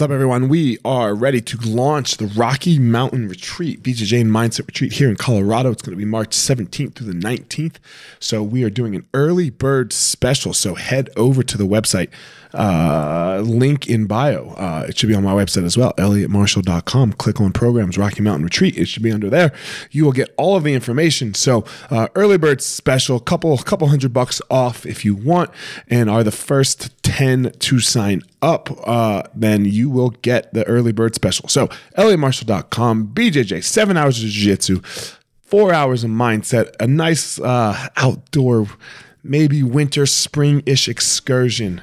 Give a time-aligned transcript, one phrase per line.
[0.00, 0.48] What's up, everyone?
[0.48, 5.16] We are ready to launch the Rocky Mountain Retreat, BJJ and Mindset Retreat here in
[5.16, 5.70] Colorado.
[5.70, 7.74] It's going to be March 17th through the 19th.
[8.18, 10.54] So, we are doing an early bird special.
[10.54, 12.08] So, head over to the website,
[12.54, 14.50] uh, link in bio.
[14.50, 17.12] Uh, it should be on my website as well, elliottmarshall.com.
[17.14, 18.76] Click on programs, Rocky Mountain Retreat.
[18.76, 19.52] It should be under there.
[19.90, 21.34] You will get all of the information.
[21.34, 25.50] So, uh, early bird special, couple couple hundred bucks off if you want,
[25.88, 30.92] and are the first 10 to sign up, uh, then you will get the early
[30.92, 31.48] bird special.
[31.48, 34.80] So, elliottmarshall.com, BJJ, seven hours of jiu jitsu,
[35.42, 38.68] four hours of mindset, a nice uh, outdoor,
[39.22, 41.82] maybe winter, spring ish excursion.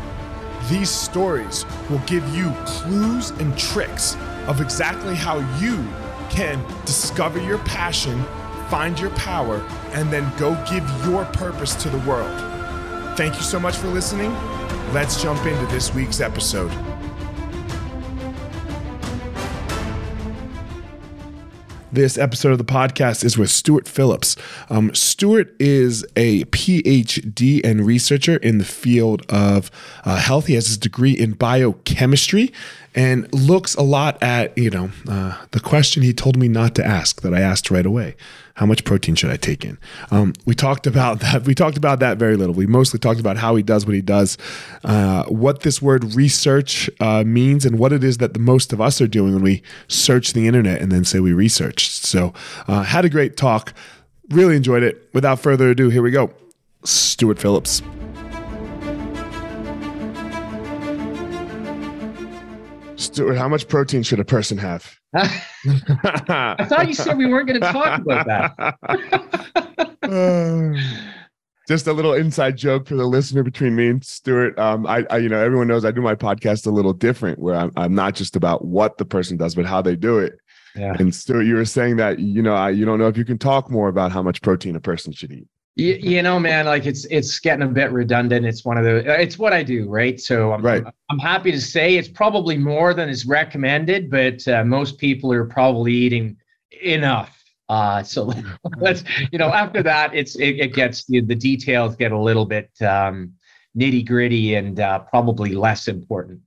[0.69, 4.15] These stories will give you clues and tricks
[4.47, 5.85] of exactly how you
[6.29, 8.23] can discover your passion,
[8.69, 9.57] find your power,
[9.93, 12.37] and then go give your purpose to the world.
[13.17, 14.33] Thank you so much for listening.
[14.93, 16.71] Let's jump into this week's episode.
[21.93, 24.37] This episode of the podcast is with Stuart Phillips.
[24.69, 29.69] Um, Stuart is a PhD and researcher in the field of
[30.05, 30.45] uh, health.
[30.45, 32.53] He has his degree in biochemistry
[32.95, 36.85] and looks a lot at, you know, uh, the question he told me not to
[36.85, 38.15] ask that I asked right away
[38.61, 39.79] how much protein should I take in?
[40.11, 41.45] Um, we talked about that.
[41.45, 42.53] We talked about that very little.
[42.53, 44.37] We mostly talked about how he does what he does,
[44.83, 48.79] uh, what this word research uh, means, and what it is that the most of
[48.79, 52.05] us are doing when we search the internet and then say we researched.
[52.05, 52.35] So,
[52.67, 53.73] uh, had a great talk.
[54.29, 55.09] Really enjoyed it.
[55.11, 56.31] Without further ado, here we go.
[56.83, 57.81] Stuart Phillips.
[62.95, 65.00] Stuart, how much protein should a person have?
[65.13, 68.77] I thought you said we weren't going to talk about that.
[70.03, 70.81] uh,
[71.67, 74.57] just a little inside joke for the listener between me and Stuart.
[74.57, 77.55] Um, I, I, you know, everyone knows I do my podcast a little different, where
[77.55, 80.33] I'm, I'm not just about what the person does, but how they do it.
[80.75, 80.95] Yeah.
[80.97, 83.37] And Stuart, you were saying that you know, I, you don't know if you can
[83.37, 85.47] talk more about how much protein a person should eat.
[85.75, 88.45] You, you, know, man, like it's it's getting a bit redundant.
[88.45, 90.19] It's one of the it's what I do, right?
[90.19, 90.83] So I'm right.
[91.09, 95.45] I'm happy to say it's probably more than is recommended, but uh, most people are
[95.45, 96.35] probably eating
[96.83, 97.41] enough.
[97.69, 98.33] Uh, so
[98.79, 102.45] let's you know after that, it's it, it gets the, the details get a little
[102.45, 103.31] bit um,
[103.77, 106.41] nitty gritty and uh, probably less important.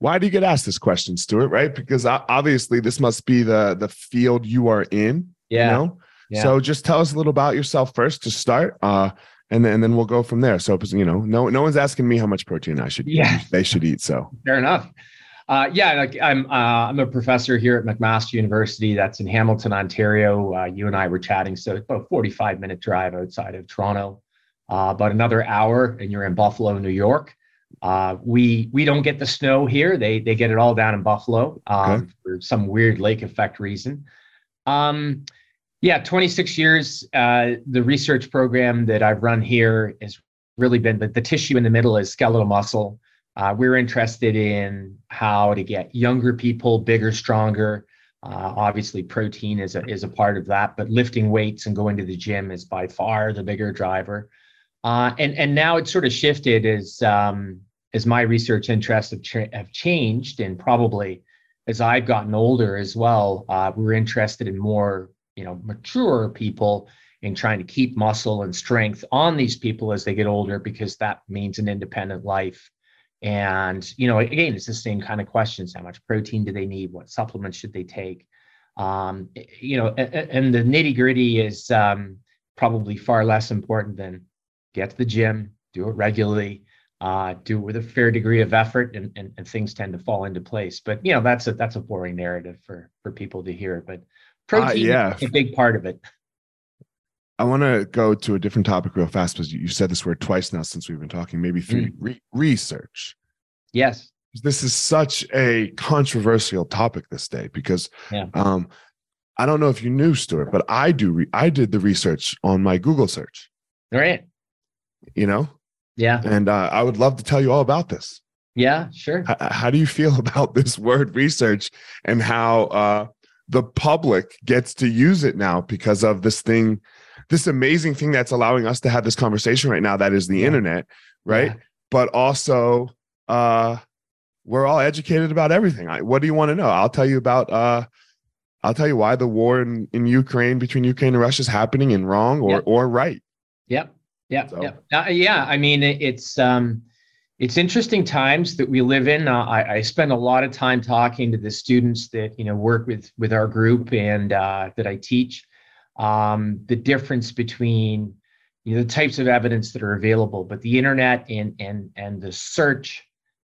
[0.00, 1.48] Why do you get asked this question, Stuart?
[1.48, 1.72] Right?
[1.72, 5.32] Because obviously this must be the the field you are in.
[5.48, 5.64] Yeah.
[5.64, 5.98] You know?
[6.30, 6.42] Yeah.
[6.42, 9.10] So just tell us a little about yourself first to start, uh,
[9.50, 10.58] and then and then we'll go from there.
[10.58, 13.40] So you know, no no one's asking me how much protein I should yeah.
[13.50, 14.00] they should eat.
[14.00, 14.90] So fair enough.
[15.48, 18.94] Uh, yeah, like I'm uh, I'm a professor here at McMaster University.
[18.94, 20.54] That's in Hamilton, Ontario.
[20.54, 23.66] Uh, you and I were chatting, so it's about a 45 minute drive outside of
[23.66, 24.20] Toronto.
[24.70, 27.34] Uh, about another hour, and you're in Buffalo, New York.
[27.80, 29.96] Uh, we we don't get the snow here.
[29.96, 32.12] They they get it all down in Buffalo um, okay.
[32.22, 34.04] for some weird lake effect reason.
[34.66, 35.24] Um,
[35.80, 37.08] yeah, 26 years.
[37.12, 40.18] Uh, the research program that I've run here has
[40.56, 42.98] really been the, the tissue in the middle is skeletal muscle.
[43.36, 47.86] Uh, we're interested in how to get younger people bigger, stronger.
[48.24, 51.96] Uh, obviously, protein is a, is a part of that, but lifting weights and going
[51.96, 54.28] to the gym is by far the bigger driver.
[54.82, 57.60] Uh, and and now it's sort of shifted as um,
[57.94, 61.22] as my research interests have, have changed, and probably
[61.68, 66.88] as I've gotten older as well, uh, we're interested in more you know mature people
[67.22, 70.96] in trying to keep muscle and strength on these people as they get older because
[70.96, 72.70] that means an independent life.
[73.22, 75.74] And you know again it's the same kind of questions.
[75.74, 76.92] How much protein do they need?
[76.92, 78.26] What supplements should they take?
[78.76, 79.28] Um,
[79.60, 82.18] you know and, and the nitty gritty is um,
[82.56, 84.26] probably far less important than
[84.74, 86.62] get to the gym do it regularly
[87.00, 89.98] uh, do it with a fair degree of effort and, and, and things tend to
[89.98, 90.80] fall into place.
[90.80, 93.84] But you know that's a that's a boring narrative for for people to hear.
[93.86, 94.02] But
[94.48, 95.16] Protein uh, yeah.
[95.16, 96.00] is a big part of it.
[97.38, 100.20] I want to go to a different topic real fast because you said this word
[100.20, 101.86] twice now since we've been talking, maybe three.
[101.86, 101.92] Mm.
[101.98, 103.14] Re- research.
[103.72, 104.10] Yes.
[104.42, 108.26] This is such a controversial topic this day because yeah.
[108.34, 108.68] um,
[109.36, 111.12] I don't know if you knew, Stuart, but I do.
[111.12, 113.50] Re- I did the research on my Google search.
[113.92, 114.24] Right.
[115.14, 115.48] You know.
[115.96, 116.20] Yeah.
[116.24, 118.20] And uh, I would love to tell you all about this.
[118.54, 119.22] Yeah, sure.
[119.26, 121.70] How, how do you feel about this word research
[122.04, 123.06] and how uh,
[123.48, 126.80] the public gets to use it now because of this thing,
[127.30, 130.38] this amazing thing that's allowing us to have this conversation right now that is the
[130.38, 130.46] yeah.
[130.46, 130.86] internet,
[131.24, 131.52] right?
[131.52, 131.62] Yeah.
[131.90, 132.88] But also,
[133.28, 133.76] uh,
[134.44, 135.88] we're all educated about everything.
[135.88, 136.68] I, what do you want to know?
[136.68, 137.50] I'll tell you about.
[137.50, 137.86] Uh,
[138.64, 141.92] I'll tell you why the war in, in Ukraine between Ukraine and Russia is happening
[141.92, 142.62] and wrong or yep.
[142.66, 143.22] or right.
[143.68, 143.94] Yep.
[144.30, 144.50] Yep.
[144.50, 144.62] So.
[144.62, 144.84] Yep.
[144.92, 145.44] Uh, yeah.
[145.44, 146.82] I mean, it, it's um,
[147.38, 149.28] it's interesting times that we live in.
[149.28, 152.56] Uh, I, I, spend a lot of time talking to the students that you know
[152.56, 155.46] work with with our group and uh, that I teach.
[155.98, 158.14] Um, the difference between
[158.64, 162.20] you know, the types of evidence that are available, but the internet and and and
[162.20, 163.04] the search,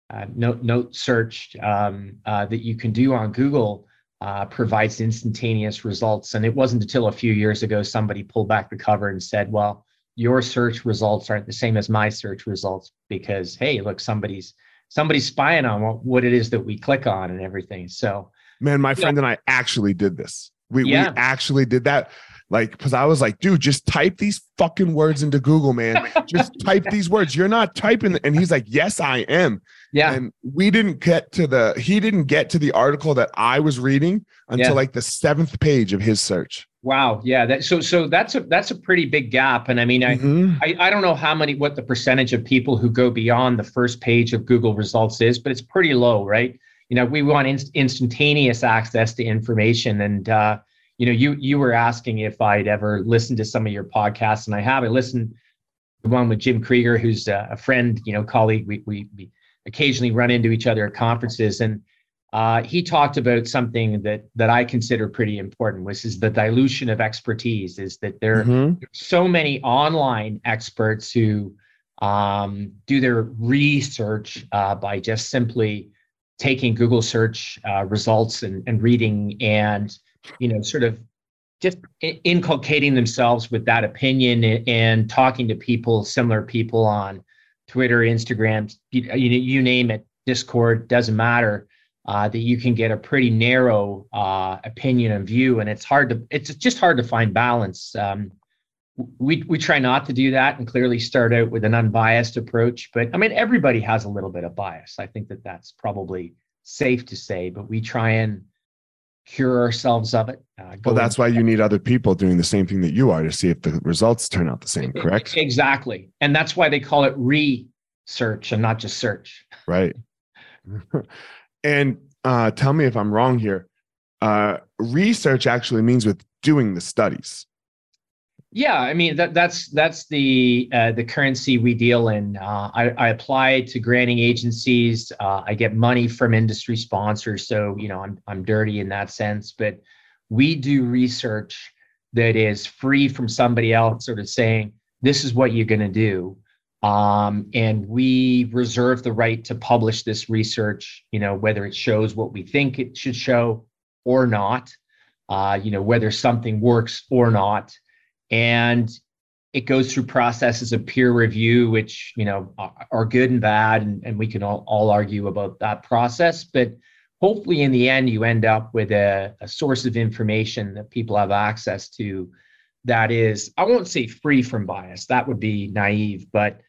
[0.09, 3.87] uh, note note search um, uh, that you can do on Google
[4.21, 6.33] uh, provides instantaneous results.
[6.33, 9.51] And it wasn't until a few years ago somebody pulled back the cover and said,
[9.51, 9.85] "Well."
[10.15, 14.53] Your search results aren't the same as my search results because hey look somebody's
[14.91, 17.87] somebody's spying on what, what it is that we click on and everything.
[17.87, 18.29] So
[18.59, 20.51] man my friend and i actually did this.
[20.69, 21.09] We, yeah.
[21.09, 22.11] we actually did that.
[22.49, 26.11] Like because i was like dude just type these fucking words into google man.
[26.27, 27.33] Just type these words.
[27.33, 29.61] You're not typing and he's like yes i am.
[29.93, 30.13] Yeah.
[30.13, 33.79] And we didn't get to the he didn't get to the article that i was
[33.79, 34.73] reading until yeah.
[34.73, 37.21] like the seventh page of his search Wow.
[37.23, 37.45] Yeah.
[37.45, 39.69] That, so so that's a that's a pretty big gap.
[39.69, 40.55] And I mean, I, mm-hmm.
[40.61, 43.63] I I don't know how many what the percentage of people who go beyond the
[43.63, 46.59] first page of Google results is, but it's pretty low, right?
[46.89, 50.01] You know, we want inst- instantaneous access to information.
[50.01, 50.57] And uh,
[50.97, 54.47] you know, you you were asking if I'd ever listened to some of your podcasts,
[54.47, 54.83] and I have.
[54.83, 55.33] I listened
[56.01, 58.67] the one with Jim Krieger, who's a, a friend, you know, colleague.
[58.67, 59.29] We, we we
[59.67, 61.81] occasionally run into each other at conferences, and
[62.33, 66.89] uh, he talked about something that that I consider pretty important, which is the dilution
[66.89, 67.77] of expertise.
[67.77, 68.83] Is that there mm-hmm.
[68.83, 71.53] are so many online experts who
[72.01, 75.89] um, do their research uh, by just simply
[76.39, 79.95] taking Google search uh, results and, and reading and
[80.39, 80.99] you know sort of
[81.59, 87.23] just inculcating themselves with that opinion and, and talking to people, similar people on
[87.67, 91.67] Twitter, Instagram, you, you, you name it, Discord, doesn't matter
[92.11, 96.09] uh, that you can get a pretty narrow uh, opinion and view, and it's hard
[96.09, 97.95] to it's just hard to find balance.
[97.95, 98.33] Um,
[99.17, 102.89] we we try not to do that and clearly start out with an unbiased approach.
[102.93, 104.95] But I mean, everybody has a little bit of bias.
[104.99, 107.49] I think that that's probably safe to say.
[107.49, 108.43] But we try and
[109.25, 110.43] cure ourselves of it.
[110.61, 113.23] Uh, well, that's why you need other people doing the same thing that you are
[113.23, 114.91] to see if the results turn out the same.
[114.91, 115.37] Correct?
[115.37, 119.45] Exactly, and that's why they call it research and not just search.
[119.65, 119.95] Right.
[121.63, 123.67] And uh, tell me if I'm wrong here.
[124.21, 127.45] Uh, research actually means with doing the studies.
[128.53, 132.35] Yeah, I mean that that's that's the uh, the currency we deal in.
[132.35, 135.09] Uh, I, I apply to granting agencies.
[135.21, 139.09] Uh, I get money from industry sponsors, so you know I'm I'm dirty in that
[139.09, 139.53] sense.
[139.57, 139.79] But
[140.29, 141.71] we do research
[142.11, 145.87] that is free from somebody else, sort of saying this is what you're going to
[145.87, 146.35] do,
[146.83, 152.15] um, and we reserve the right to publish this research, you know, whether it shows
[152.15, 153.65] what we think it should show
[154.03, 154.73] or not,
[155.29, 157.77] uh, you know, whether something works or not.
[158.31, 158.89] And
[159.53, 162.53] it goes through processes of peer review, which, you know,
[162.91, 163.83] are good and bad.
[163.83, 166.45] And, and we can all, all argue about that process.
[166.45, 166.77] But
[167.19, 171.17] hopefully, in the end, you end up with a, a source of information that people
[171.17, 172.31] have access to
[172.85, 176.61] that is, I won't say free from bias, that would be naive, but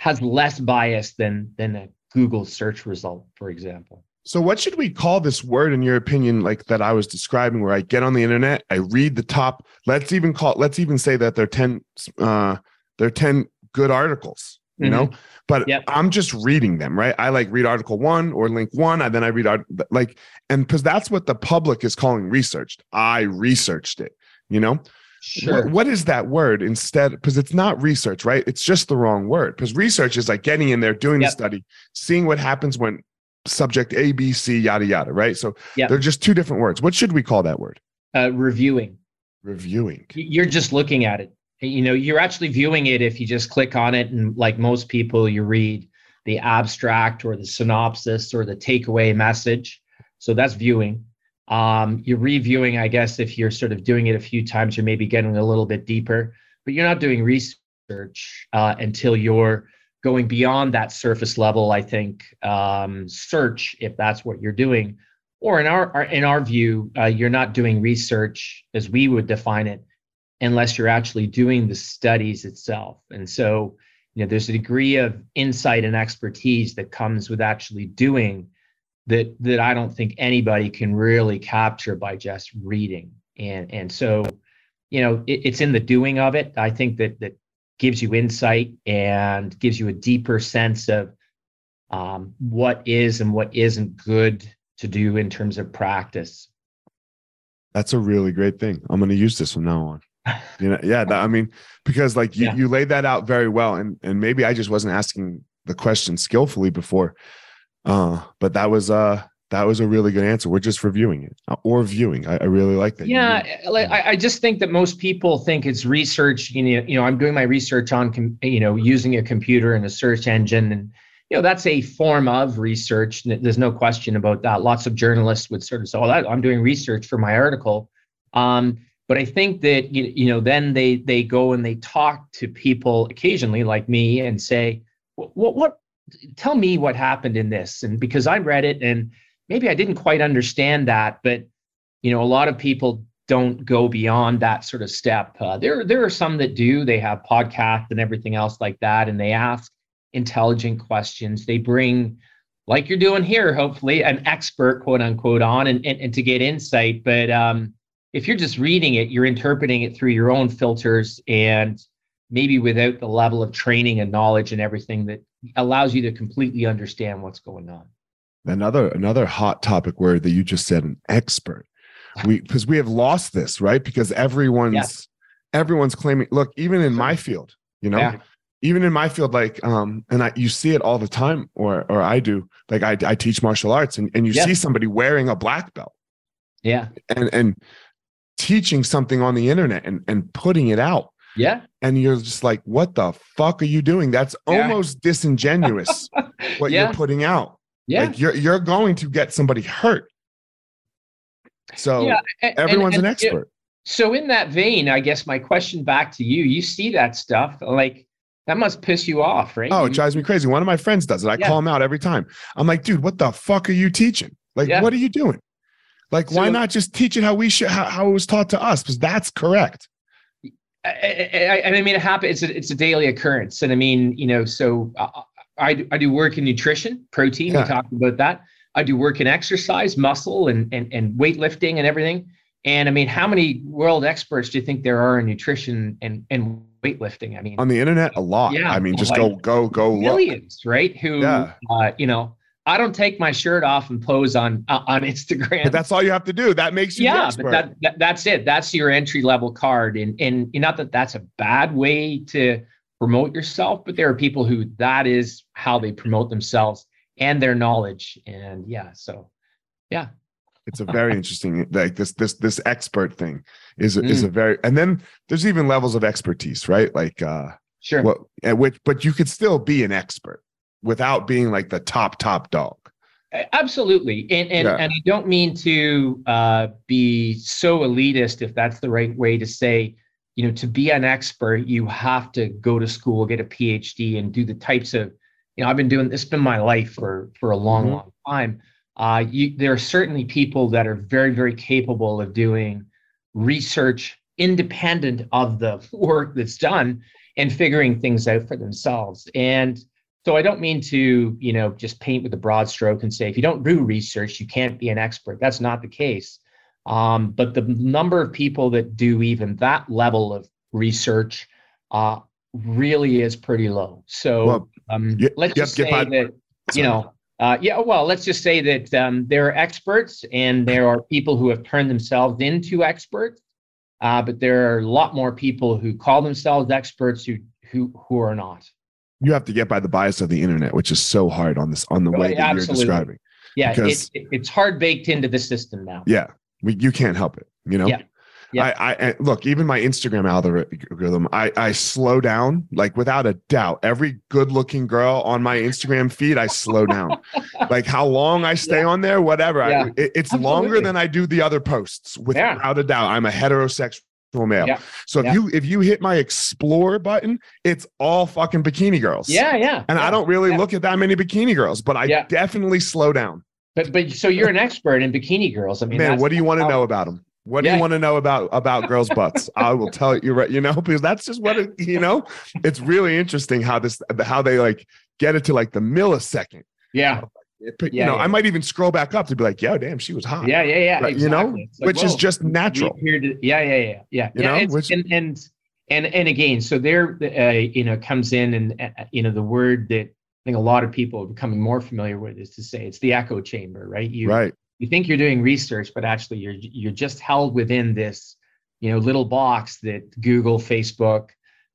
[0.00, 4.02] has less bias than than a Google search result, for example.
[4.24, 7.62] So what should we call this word in your opinion, like that I was describing,
[7.62, 10.96] where I get on the internet, I read the top, let's even call let's even
[10.96, 11.84] say that they're 10
[12.16, 12.56] uh
[12.96, 14.92] they're 10 good articles, you mm-hmm.
[14.92, 15.10] know?
[15.46, 15.84] But yep.
[15.86, 17.14] I'm just reading them, right?
[17.18, 20.66] I like read article one or link one, and then I read art like, and
[20.66, 22.82] because that's what the public is calling researched.
[22.90, 24.16] I researched it,
[24.48, 24.80] you know.
[25.20, 25.64] Sure.
[25.64, 27.12] What, what is that word instead?
[27.12, 28.42] Because it's not research, right?
[28.46, 29.54] It's just the wrong word.
[29.56, 31.28] Because research is like getting in there, doing yep.
[31.28, 33.02] the study, seeing what happens when
[33.46, 35.36] subject A, B, C, yada, yada, right?
[35.36, 35.88] So yep.
[35.88, 36.80] they're just two different words.
[36.80, 37.80] What should we call that word?
[38.14, 38.96] Uh, reviewing.
[39.42, 40.06] Reviewing.
[40.14, 41.34] You're just looking at it.
[41.60, 44.10] You know, you're actually viewing it if you just click on it.
[44.10, 45.86] And like most people, you read
[46.24, 49.82] the abstract or the synopsis or the takeaway message.
[50.18, 51.04] So that's viewing.
[51.50, 54.84] Um, you're reviewing, I guess, if you're sort of doing it a few times, you're
[54.84, 59.68] maybe getting a little bit deeper, but you're not doing research uh, until you're
[60.02, 61.72] going beyond that surface level.
[61.72, 64.98] I think um, search, if that's what you're doing,
[65.40, 69.26] or in our, our in our view, uh, you're not doing research as we would
[69.26, 69.84] define it,
[70.40, 72.98] unless you're actually doing the studies itself.
[73.10, 73.76] And so,
[74.14, 78.48] you know there's a degree of insight and expertise that comes with actually doing
[79.06, 83.12] that that I don't think anybody can really capture by just reading.
[83.38, 84.24] And and so,
[84.90, 86.54] you know, it, it's in the doing of it.
[86.56, 87.38] I think that that
[87.78, 91.14] gives you insight and gives you a deeper sense of
[91.90, 94.46] um, what is and what isn't good
[94.78, 96.48] to do in terms of practice.
[97.72, 98.82] That's a really great thing.
[98.90, 100.00] I'm going to use this from now on.
[100.58, 101.04] You know, yeah.
[101.04, 101.50] That, I mean,
[101.84, 102.54] because like you, yeah.
[102.54, 106.16] you laid that out very well, and and maybe I just wasn't asking the question
[106.16, 107.14] skillfully before,
[107.84, 110.48] uh, but that was uh that was a really good answer.
[110.48, 112.26] We're just reviewing it uh, or viewing.
[112.26, 113.08] I, I really like that.
[113.08, 116.50] Yeah, like, I, I just think that most people think it's research.
[116.50, 119.84] You know, you know, I'm doing my research on, you know, using a computer and
[119.84, 120.92] a search engine, and
[121.30, 123.24] you know, that's a form of research.
[123.24, 124.62] There's no question about that.
[124.62, 127.90] Lots of journalists would sort of say, "Oh, I'm doing research for my article."
[128.32, 132.30] Um, but I think that you, you know, then they they go and they talk
[132.32, 134.82] to people occasionally, like me, and say,
[135.16, 135.79] "What what?
[136.36, 139.10] Tell me what happened in this." And because I read it, and
[139.48, 141.46] maybe I didn't quite understand that, but
[142.02, 145.36] you know, a lot of people don't go beyond that sort of step.
[145.38, 146.84] Uh, there there are some that do.
[146.84, 149.70] They have podcasts and everything else like that, and they ask
[150.12, 151.46] intelligent questions.
[151.46, 152.18] They bring,
[152.66, 156.42] like you're doing here, hopefully, an expert, quote unquote, on and, and, and to get
[156.42, 157.04] insight.
[157.04, 157.74] But um,
[158.12, 161.80] if you're just reading it, you're interpreting it through your own filters and
[162.30, 165.22] maybe without the level of training and knowledge and everything that
[165.56, 167.84] allows you to completely understand what's going on.
[168.46, 171.66] Another another hot topic word that you just said, an expert.
[172.24, 173.82] We because we have lost this, right?
[173.82, 175.08] Because everyone's
[175.52, 175.60] yeah.
[175.60, 178.18] everyone's claiming, look, even in my field, you know, yeah
[178.62, 181.90] even in my field, like, um, and I, you see it all the time, or,
[181.90, 184.44] or I do, like, I, I teach martial arts and, and you yeah.
[184.44, 185.92] see somebody wearing a black belt.
[186.62, 186.88] Yeah.
[187.08, 187.56] And, and
[188.36, 191.10] teaching something on the internet and, and putting it out.
[191.36, 191.62] Yeah.
[191.82, 194.10] And you're just like, what the fuck are you doing?
[194.10, 194.62] That's yeah.
[194.62, 196.08] almost disingenuous
[196.58, 196.84] what yeah.
[196.84, 197.58] you're putting out.
[197.86, 198.04] Yeah.
[198.04, 200.10] Like you're, you're going to get somebody hurt.
[201.76, 202.20] So yeah.
[202.42, 203.48] and, everyone's and, and, an expert.
[203.84, 207.58] so in that vein, I guess my question back to you, you see that stuff
[207.60, 208.06] like,
[208.46, 209.70] that must piss you off, right?
[209.70, 210.48] Oh, it drives me crazy.
[210.48, 211.28] One of my friends does it.
[211.28, 212.26] I call him out every time.
[212.56, 214.34] I'm like, dude, what the fuck are you teaching?
[214.56, 215.40] Like, what are you doing?
[216.10, 218.50] Like, so, why not just teach it how we should, how, how it was taught
[218.50, 218.82] to us?
[218.82, 219.88] Because that's correct.
[220.84, 222.42] I, I, I, mean, it happens.
[222.42, 225.22] It's a, it's a daily occurrence, and I mean, you know, so I,
[225.58, 227.52] I do, I do work in nutrition, protein.
[227.52, 227.62] Yeah.
[227.62, 228.42] We talked about that.
[228.74, 232.30] I do work in exercise, muscle, and and and weightlifting and everything.
[232.64, 236.24] And I mean, how many world experts do you think there are in nutrition and
[236.30, 237.38] and weightlifting.
[237.38, 238.52] I mean, on the internet, a lot.
[238.52, 239.96] Yeah, I mean, just like go, go, go.
[239.96, 240.72] Millions, look.
[240.72, 240.96] right?
[240.96, 241.52] Who, yeah.
[241.68, 242.36] uh, you know,
[242.70, 245.64] I don't take my shirt off and pose on uh, on Instagram.
[245.64, 246.54] But that's all you have to do.
[246.54, 247.30] That makes you yeah.
[247.36, 248.44] But that, that, that's it.
[248.44, 252.62] That's your entry level card, and and not that that's a bad way to
[253.00, 256.86] promote yourself, but there are people who that is how they promote themselves
[257.18, 258.18] and their knowledge.
[258.26, 259.30] And yeah, so
[259.90, 260.08] yeah,
[260.66, 263.42] it's a very interesting like this this this expert thing
[263.78, 264.08] is mm.
[264.08, 267.48] is a very and then there's even levels of expertise right like uh
[267.80, 268.18] sure what
[268.56, 270.42] which but you could still be an expert
[270.82, 272.76] without being like the top top dog
[273.52, 274.76] absolutely and and, yeah.
[274.76, 279.46] and i don't mean to uh be so elitist if that's the right way to
[279.46, 279.94] say
[280.36, 284.18] you know to be an expert you have to go to school get a phd
[284.18, 285.12] and do the types of
[285.56, 287.94] you know i've been doing this been my life for for a long mm-hmm.
[287.94, 288.60] long time
[289.00, 292.84] uh, you, there are certainly people that are very, very capable of doing
[293.32, 297.02] research independent of the work that's done
[297.38, 299.26] and figuring things out for themselves.
[299.34, 299.82] And
[300.24, 303.28] so I don't mean to, you know, just paint with a broad stroke and say
[303.28, 305.38] if you don't do research, you can't be an expert.
[305.40, 306.38] That's not the case.
[306.86, 311.48] Um, but the number of people that do even that level of research
[311.90, 312.20] uh,
[312.52, 314.04] really is pretty low.
[314.06, 316.34] So well, um, let's just say that,
[316.74, 320.86] you know, uh, yeah, well, let's just say that um, there are experts and there
[320.86, 323.40] are people who have turned themselves into experts,
[324.02, 327.38] uh, but there are a lot more people who call themselves experts who
[327.70, 328.68] who who are not.
[329.20, 331.70] You have to get by the bias of the internet, which is so hard on
[331.70, 333.18] this on the way that you're describing.
[333.56, 336.04] Yeah, because, it, it's hard baked into the system now.
[336.06, 336.28] Yeah,
[336.62, 337.46] we, you can't help it.
[337.66, 337.86] You know.
[337.86, 338.02] Yeah.
[338.52, 338.74] Yeah.
[338.78, 343.80] I, I look, even my Instagram algorithm, I, I slow down like without a doubt.
[343.82, 347.20] Every good looking girl on my Instagram feed, I slow down.
[347.70, 348.86] like how long I stay yeah.
[348.86, 349.60] on there, whatever.
[349.68, 349.84] Yeah.
[349.84, 350.44] I, it, it's Absolutely.
[350.44, 353.10] longer than I do the other posts without a doubt.
[353.10, 354.00] I'm a heterosexual
[354.34, 354.66] male.
[354.66, 354.78] Yeah.
[355.06, 355.32] So if yeah.
[355.34, 359.28] you if you hit my explore button, it's all fucking bikini girls.
[359.28, 359.84] Yeah, yeah.
[359.88, 360.06] And yeah.
[360.06, 363.44] I don't really look at that many bikini girls, but I definitely slow down.
[363.76, 365.82] But but so you're an expert in bikini girls.
[365.82, 367.24] I mean, man, what do you want to know about them?
[367.44, 369.48] What do you want to know about about girls' butts?
[369.56, 372.24] I will tell you right, you know, because that's just what it, you know.
[372.64, 374.86] It's really interesting how this how they like
[375.18, 376.62] get it to like the millisecond.
[376.92, 377.22] Yeah.
[377.60, 378.22] It Yeah, you know, yeah.
[378.22, 380.48] I might even scroll back up to be like, yo, damn, she was hot.
[380.48, 380.62] Yeah.
[380.62, 380.78] Yeah.
[380.78, 381.00] Yeah.
[381.00, 382.94] Right, you know, like, which is just natural.
[382.94, 383.60] to- yeah.
[383.62, 383.76] Yeah.
[383.76, 384.02] Yeah.
[384.10, 384.30] Yeah.
[384.34, 384.64] You yeah.
[384.66, 385.38] know, which- and, and,
[385.90, 389.42] and, and again, so there, uh, you know, comes in and, uh, you know, the
[389.42, 392.62] word that I think a lot of people are becoming more familiar with is to
[392.62, 394.08] say it's the echo chamber, right?
[394.10, 394.54] You, Right.
[394.78, 398.36] you think you're doing research, but actually you're you're just held within this,
[398.80, 401.28] you know, little box that Google, Facebook,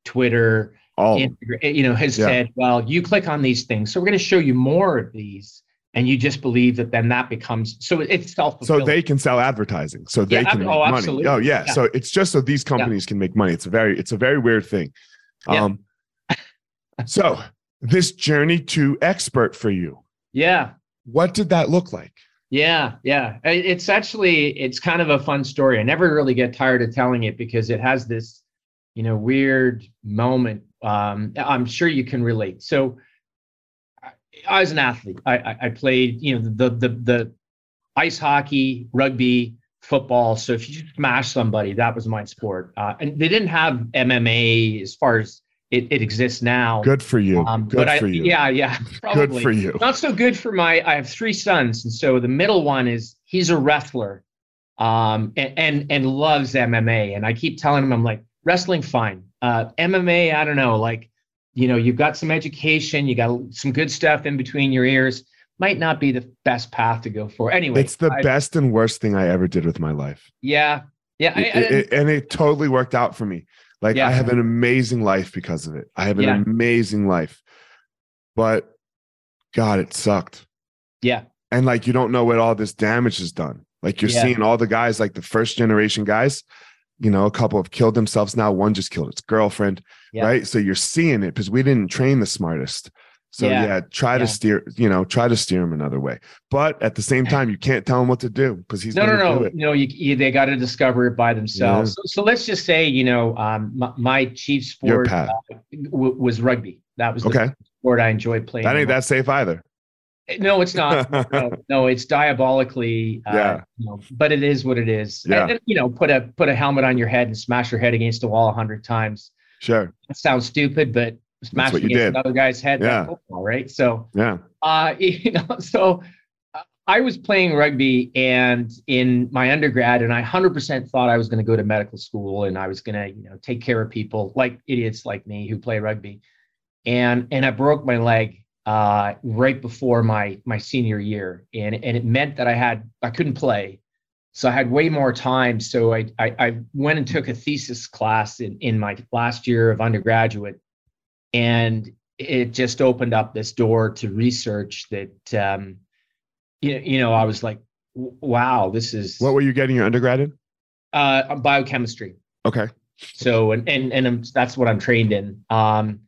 [0.04, 2.26] Twitter, All Instagram, you know, has Yeah.
[2.26, 5.12] said, well, you click on these things, so we're going to show you more of
[5.12, 5.62] these,
[5.96, 9.40] and you just believe that then that becomes so it's self so they can sell
[9.40, 10.06] advertising.
[10.08, 10.98] So they Yeah, can ab- make oh, money.
[10.98, 11.28] absolutely.
[11.28, 11.64] Oh yeah.
[11.66, 11.74] Yeah.
[11.74, 13.54] So it's just so these companies can make money.
[13.54, 14.92] It's a very it's a very weird thing.
[15.50, 15.64] Yeah.
[15.64, 15.80] Um
[17.06, 17.40] so
[17.82, 20.00] this journey to expert for you.
[20.34, 20.72] yeah.
[21.06, 22.14] What did that look like?
[22.50, 23.38] Yeah, yeah.
[23.44, 25.78] It's actually it's kind of a fun story.
[25.80, 28.42] I never really get tired of telling it because it has this,
[28.96, 30.64] you know, weird moment.
[30.82, 32.64] Um, I'm sure you can relate.
[32.64, 32.98] So,
[34.48, 35.20] I, was an athlete.
[35.26, 37.32] I, I, I played, you know, the the the
[37.96, 40.36] ice hockey, rugby, football.
[40.36, 42.74] So if you smash somebody, that was my sport.
[42.78, 46.82] Uh, and they didn't have MMA as far as it, it exists now.
[46.84, 47.42] Good for you.
[47.46, 48.24] Um, Good I, for you.
[48.24, 49.78] yeah, yeah, probably Good for you.
[49.82, 53.16] not so good for my i have three sons and so the middle one is
[53.26, 54.24] he's a wrestler
[54.78, 59.24] um and and, and loves mma and i keep telling him i'm like wrestling fine
[59.42, 61.10] uh mma i don't know like
[61.56, 65.24] you know you've got some education you got some good stuff in between your ears
[65.58, 68.72] might not be the best path to go for anyway It's the I- best and
[68.72, 70.30] worst thing I ever did with my life.
[70.42, 70.82] yeah
[71.18, 73.46] yeah I- It- it- and it totally worked out for me.
[73.82, 74.08] Like Yeah.
[74.08, 75.90] I have an amazing life because of it.
[75.96, 76.44] I have an Yeah.
[76.46, 77.42] amazing life.
[78.36, 78.70] But
[79.54, 80.46] God, it sucked.
[81.02, 83.66] yeah And like you don't know what all this damage has done.
[83.82, 84.24] Like you're Yeah.
[84.24, 86.44] seeing all the guys, like the first generation guys,
[87.00, 88.52] you know, a couple have killed themselves now.
[88.52, 89.82] One just killed its girlfriend,
[90.14, 90.26] Yeah.
[90.26, 90.48] right?
[90.48, 92.90] So you're seeing it because we didn't train the smartest.
[93.32, 93.64] So Yeah.
[93.66, 96.20] yeah, try to steer, you know, try to steer him another way.
[96.50, 99.06] But at the same time, you can't tell him what to do because he's no,
[99.06, 99.74] no, no, no.
[99.74, 101.96] You, you they got to discover it by themselves.
[101.96, 105.28] So, so let's just say, you know, um, my, my chief sport uh,
[105.92, 106.80] w- was rugby.
[106.96, 107.50] That was the Okay.
[107.80, 108.64] sport I enjoyed playing.
[108.64, 109.62] That ain't that safe either.
[110.40, 111.12] No, it's not.
[111.32, 113.22] no, no, it's diabolically.
[113.28, 113.62] Uh, Yeah.
[113.78, 115.24] You know, but it is what it is.
[115.28, 115.48] Yeah.
[115.48, 117.94] And you know, put a put a helmet on your head and smash your head
[117.94, 119.32] against a wall a hundred times.
[119.60, 119.94] Sure.
[120.08, 122.08] That sounds stupid, but smash against did.
[122.08, 122.82] another guy's head.
[122.82, 122.88] Yeah.
[122.88, 123.70] That's football, right?
[123.70, 124.38] So Yeah.
[124.64, 126.02] uh, you know, so
[126.56, 131.30] uh, I was playing rugby and in my undergrad, and I 100% thought I was
[131.30, 133.80] going to go to medical school and I was going to, you know, take care
[133.82, 136.22] of people like idiots like me who play rugby.
[136.88, 141.98] And and I broke my leg uh, right before my my senior year, and and
[141.98, 143.80] it meant that I had I couldn't play,
[144.34, 145.60] so I had way more time.
[145.60, 149.72] So I I, I went and took a thesis class in in my last year
[149.72, 150.60] of undergraduate,
[151.34, 155.78] and it just opened up this door to research that um
[156.62, 157.60] you, you know i was like
[157.94, 160.34] wow this is What were you getting your undergrad in?
[160.94, 162.70] uh biochemistry Okay.
[162.98, 166.00] so and and, and I'm, that's what i'm trained in um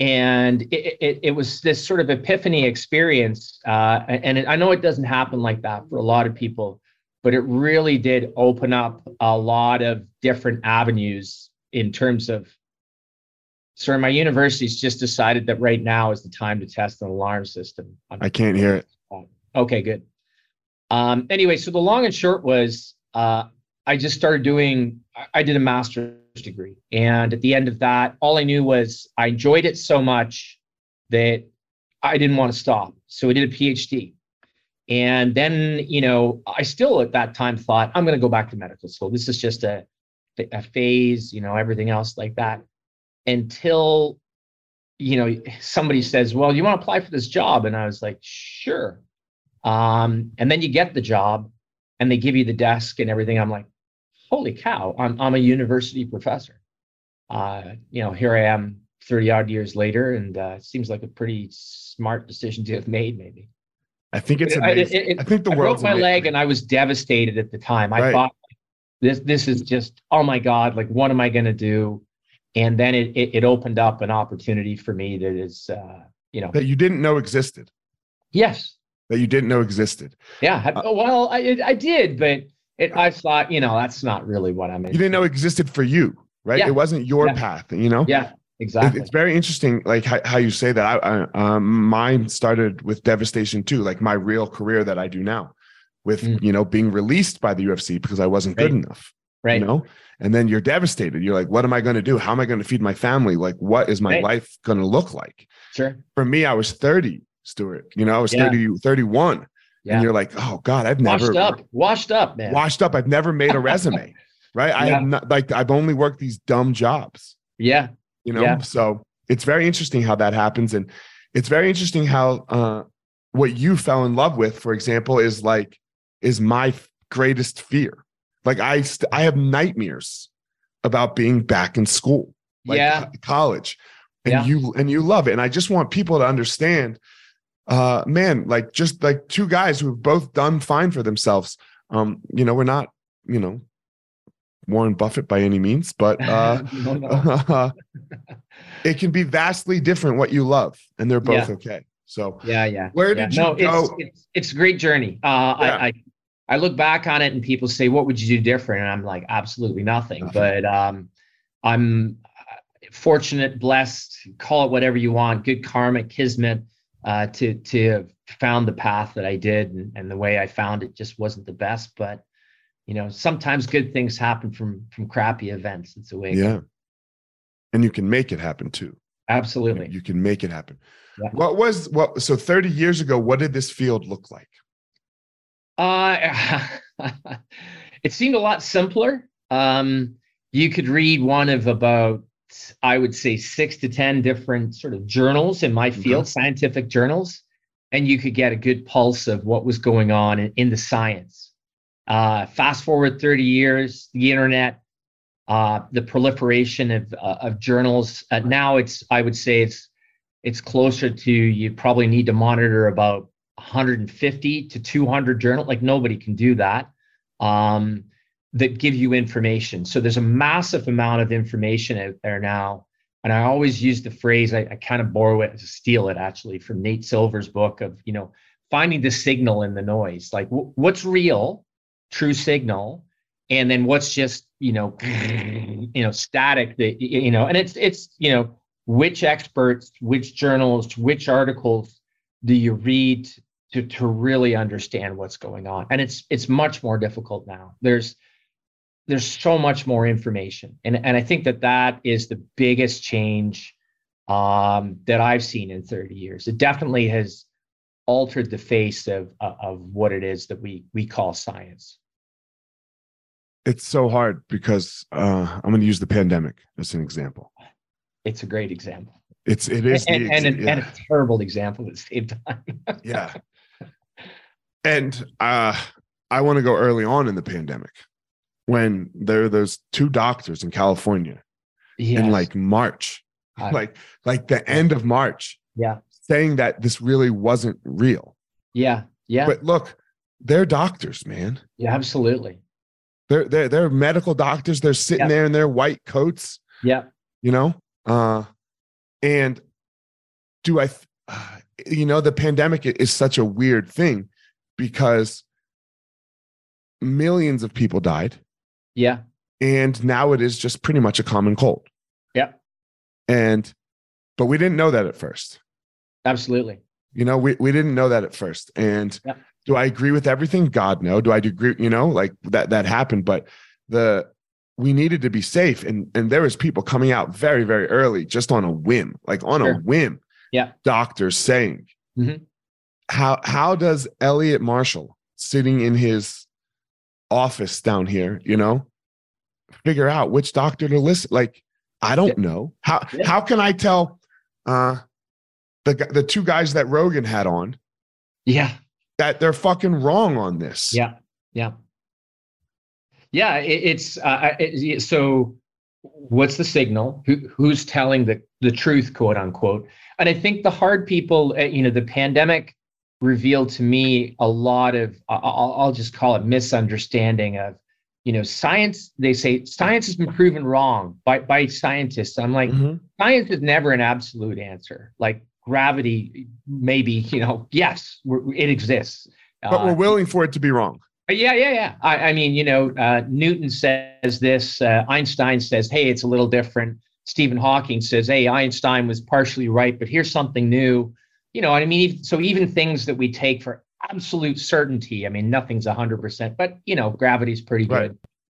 [0.00, 4.72] and it, it, it was this sort of epiphany experience uh and it, i know
[4.72, 6.80] it doesn't happen like that for a lot of people
[7.22, 12.48] but it really did open up a lot of different avenues in terms of
[13.80, 17.46] so my university's just decided that right now is the time to test an alarm
[17.46, 17.96] system.
[18.10, 18.86] I can't hear it.
[19.54, 20.02] Okay, good.
[20.90, 23.44] Um, anyway, so the long and short was uh,
[23.90, 25.00] I just started doing,
[25.34, 26.76] I- did a master's degree.
[26.92, 30.60] And at the end of that, all I knew was I enjoyed it so much
[31.10, 31.44] that
[32.02, 32.94] I didn't want to stop.
[33.08, 34.14] So I did a PhD.
[34.88, 38.50] And then, you know, I still at that time thought, I'm going to go back
[38.50, 39.10] to medical school.
[39.10, 39.84] This is just a,
[40.52, 42.62] a phase, you know, everything else like that
[43.26, 44.18] until
[44.98, 48.02] you know somebody says well you want to apply for this job and i was
[48.02, 49.00] like sure
[49.62, 51.50] um, and then you get the job
[51.98, 53.66] and they give you the desk and everything i'm like
[54.30, 56.60] holy cow i'm, I'm a university professor
[57.30, 61.02] uh, you know here i am 30 odd years later and uh, it seems like
[61.02, 63.48] a pretty smart decision to have made maybe
[64.12, 65.00] I think it's I- amazing.
[65.00, 66.02] it- it- I think the I broke my amazing.
[66.02, 67.92] leg and I was devastated at the time.
[67.92, 68.12] I Right.
[68.12, 68.34] thought
[69.00, 72.02] this this is just oh my god, like what am I going to do?
[72.56, 76.00] And then it, it it opened up an opportunity for me that is uh,
[76.32, 77.70] you know that you didn't know existed.
[78.32, 78.76] yes
[79.10, 80.16] That you didn't know existed.
[80.42, 82.38] yeah Uh, well I I did but
[82.80, 84.92] it I thought you know that's not really what I'm in.
[84.92, 86.58] You didn't know it existed for you, right?
[86.58, 86.68] Yeah.
[86.68, 87.34] It wasn't your Yeah.
[87.34, 88.04] path, you know?
[88.08, 90.84] yeah It- exactly It's very interesting, like how, how you say that.
[90.84, 95.22] I, I, um, mine started with devastation too, like my real career that I do
[95.22, 95.54] now.
[96.02, 96.42] with mm.
[96.42, 98.64] you know being released by the UFC because I wasn't right.
[98.64, 99.12] good enough.
[99.44, 99.60] Right.
[99.60, 99.84] You know,
[100.20, 101.22] and then you're devastated.
[101.22, 102.18] You're like, what am I going to do?
[102.18, 103.36] How am I going to feed my family?
[103.36, 104.22] Like, what is my right.
[104.22, 105.46] life going to look like?
[105.72, 105.96] Sure.
[106.14, 107.92] For me, I was 30, Stuart.
[107.96, 108.50] You know, I was yeah.
[108.50, 109.46] 30, 31.
[109.84, 109.94] Yeah.
[109.94, 112.52] And you're like, oh God, I've never washed up, washed up, man.
[112.52, 112.94] Washed up.
[112.94, 114.14] I've never made a resume.
[114.54, 114.68] right.
[114.68, 114.78] Yeah.
[114.78, 117.36] I have not like I've only worked these dumb jobs.
[117.58, 117.88] Yeah.
[118.24, 120.74] You know, so it's very interesting how that happens.
[120.74, 120.90] And
[121.32, 122.82] it's very interesting how uh
[123.32, 125.78] what you fell in love with, for example, is like
[126.20, 126.74] is my
[127.10, 128.04] greatest fear.
[128.44, 130.28] Like I st- I have nightmares
[130.84, 132.34] about being back in school,
[132.66, 133.06] like yeah.
[133.22, 133.78] college.
[134.24, 134.44] And yeah.
[134.44, 135.32] you and you love it.
[135.32, 136.98] And I just want people to understand
[137.70, 141.56] uh man, like just like two guys who've both done fine for themselves.
[141.88, 142.90] Um, you know, we're not,
[143.26, 143.62] you know,
[144.68, 147.72] Warren Buffett by any means, but uh, no, no.
[148.84, 151.54] it can be vastly different what you love, and they're both yeah.
[151.54, 151.84] okay.
[152.06, 152.90] So yeah, yeah.
[152.92, 153.48] Where did yeah.
[153.48, 153.96] you no, go?
[153.98, 155.18] It's, it's, it's a great journey.
[155.22, 155.76] Uh, yeah.
[155.76, 155.92] I, I
[156.50, 159.04] I look back on it and people say, "What would you do different?" And I'm
[159.04, 160.24] like, absolutely nothing.
[160.24, 160.40] nothing.
[160.40, 161.08] But um,
[161.62, 162.18] I'm
[162.90, 166.64] fortunate, blessed, call it whatever you want, good karma, kismet,
[167.04, 170.46] uh, to to have found the path that I did, and, and the way I
[170.46, 171.92] found it just wasn't the best.
[171.96, 172.24] But
[172.86, 175.96] you know, sometimes good things happen from from crappy events.
[175.96, 176.34] It's a way.
[176.34, 176.60] Yeah,
[177.72, 178.96] and you can make it happen too.
[179.28, 180.78] Absolutely, you can make it happen.
[181.22, 181.30] Yeah.
[181.32, 182.22] What was what?
[182.22, 184.48] So 30 years ago, what did this field look like?
[185.78, 186.66] Uh,
[188.02, 189.28] it seemed a lot simpler.
[189.50, 190.16] Um,
[190.52, 192.22] you could read one of about,
[192.82, 196.40] I would say, six to 10 different sort of journals in my field, mm-hmm.
[196.40, 197.42] scientific journals,
[197.92, 200.76] and you could get a good pulse of what was going on in, in the
[200.76, 201.52] science.
[202.06, 204.80] Uh, fast forward 30 years, the internet,
[205.48, 208.24] uh, the proliferation of, uh, of journals.
[208.30, 209.88] Uh, now it's, I would say, it's
[210.42, 216.16] it's closer to you probably need to monitor about 150 to 200 journal like nobody
[216.16, 216.90] can do that
[217.40, 218.04] um,
[218.52, 219.84] that give you information.
[219.84, 222.86] So there's a massive amount of information out there now.
[223.22, 226.58] And i always use the phrase i, I kind of borrow it steal it actually
[226.58, 228.32] from nate silver's book of you know
[228.70, 230.30] finding the signal in the noise.
[230.32, 231.66] Like w- what's real
[232.10, 233.04] true signal
[233.50, 238.08] and then what's just you know you know static that you know and it's it's
[238.18, 242.00] you know which experts which journals which articles
[242.44, 243.28] do you read
[243.72, 245.86] to to really understand what's going on?
[245.90, 247.76] And it's it's much more difficult now.
[247.80, 248.16] There's
[249.06, 250.78] there's so much more information.
[250.84, 253.74] And and i think that that is the biggest change
[254.28, 256.46] um, that i've seen in 30 years.
[256.46, 257.44] It definitely has
[258.06, 261.98] altered the face of of what it is that we we call science.
[263.66, 267.52] It's so hard because uh, i'm going to use the pandemic as an example.
[268.24, 269.20] It's a great example.
[269.46, 270.70] It's it is and, and, and, yeah.
[270.70, 273.00] and a terrible example at the same time.
[273.02, 273.32] Yeah.
[274.84, 275.78] And uh,
[276.30, 277.90] I want to go early on in the pandemic
[278.66, 281.42] when there are those two doctors in California
[281.98, 282.20] yes.
[282.20, 283.24] in like March,
[283.72, 285.58] like like the end of March.
[285.76, 285.98] Yeah.
[286.22, 288.36] Saying that this really wasn't real.
[288.72, 289.04] Yeah.
[289.26, 289.46] Yeah.
[289.46, 289.96] But look,
[290.40, 291.60] they're doctors, man.
[291.76, 292.60] Yeah, absolutely.
[293.28, 294.80] They're they're they're medical doctors.
[294.80, 296.60] They're sitting there in their white coats.
[296.82, 297.04] Yeah.
[297.42, 297.74] You know?
[298.06, 298.44] Uh
[299.22, 299.60] and
[300.64, 300.90] do I
[301.28, 304.28] uh, you know the pandemic is such a weird thing
[304.76, 305.44] because
[307.00, 308.36] millions of people died.
[308.94, 309.18] Yeah.
[309.60, 311.86] And now it is just pretty much a common cold.
[312.34, 312.52] Yeah.
[313.28, 313.72] And,
[314.36, 315.60] but we didn't know that at first.
[316.24, 316.80] Absolutely.
[317.12, 318.70] You know, we, we didn't know that at first.
[318.76, 319.34] And yeah.
[319.66, 320.66] do I agree with everything?
[320.66, 321.20] God, no.
[321.20, 321.74] Do I agree?
[321.78, 323.48] You know, like that, that happened, but
[323.88, 324.28] the,
[324.76, 325.82] we needed to be safe.
[325.84, 329.44] And, and there was people coming out very, very early, just on a whim, like
[329.44, 329.72] on sure.
[329.72, 330.20] a whim.
[330.52, 330.72] Yeah.
[330.84, 331.86] Doctors saying,
[332.18, 332.44] mm-hmm
[333.10, 336.46] how how does Elliot Marshall sitting in his
[337.30, 338.86] office down here, you know,
[339.84, 341.28] figure out which doctor to listen?
[341.32, 341.62] Like,
[342.02, 342.44] I don't yeah.
[342.48, 342.72] know.
[342.80, 343.26] How yeah.
[343.26, 344.18] how can I tell
[344.66, 344.96] uh
[345.84, 347.76] the the two guys that Rogan had on?
[348.46, 348.72] Yeah.
[349.18, 350.94] That they're fucking wrong on this.
[350.94, 351.14] Yeah.
[351.52, 351.72] Yeah.
[353.32, 355.54] Yeah, it, it's uh, it, so
[356.02, 357.22] what's the signal?
[357.26, 359.86] Who, who's telling the the truth, quote unquote?
[360.18, 362.74] And I think the hard people, uh, you know, the pandemic
[363.20, 367.76] revealed to me a lot of I'll, I'll, just call it misunderstanding of
[368.24, 372.38] you know science they say science has been proven wrong by, by scientists.
[372.38, 372.96] I'm like mm-hmm.
[373.20, 375.12] science is never an absolute answer.
[375.18, 379.28] Like gravity maybe you know yes it exists.
[379.62, 381.00] But we're uh, willing for it to be wrong.
[381.28, 381.94] Yeah yeah yeah.
[382.00, 386.26] I, I mean you know uh, newton says this uh, einstein says hey it's a
[386.28, 386.98] little different.
[387.26, 391.12] Stephen hawking says hey einstein was partially right but here's something new
[391.52, 395.26] you know, I mean, so even things that we take for absolute certainty.
[395.26, 397.94] I mean, nothing's 100%, but you know, gravity's pretty good.
[397.94, 398.12] Right.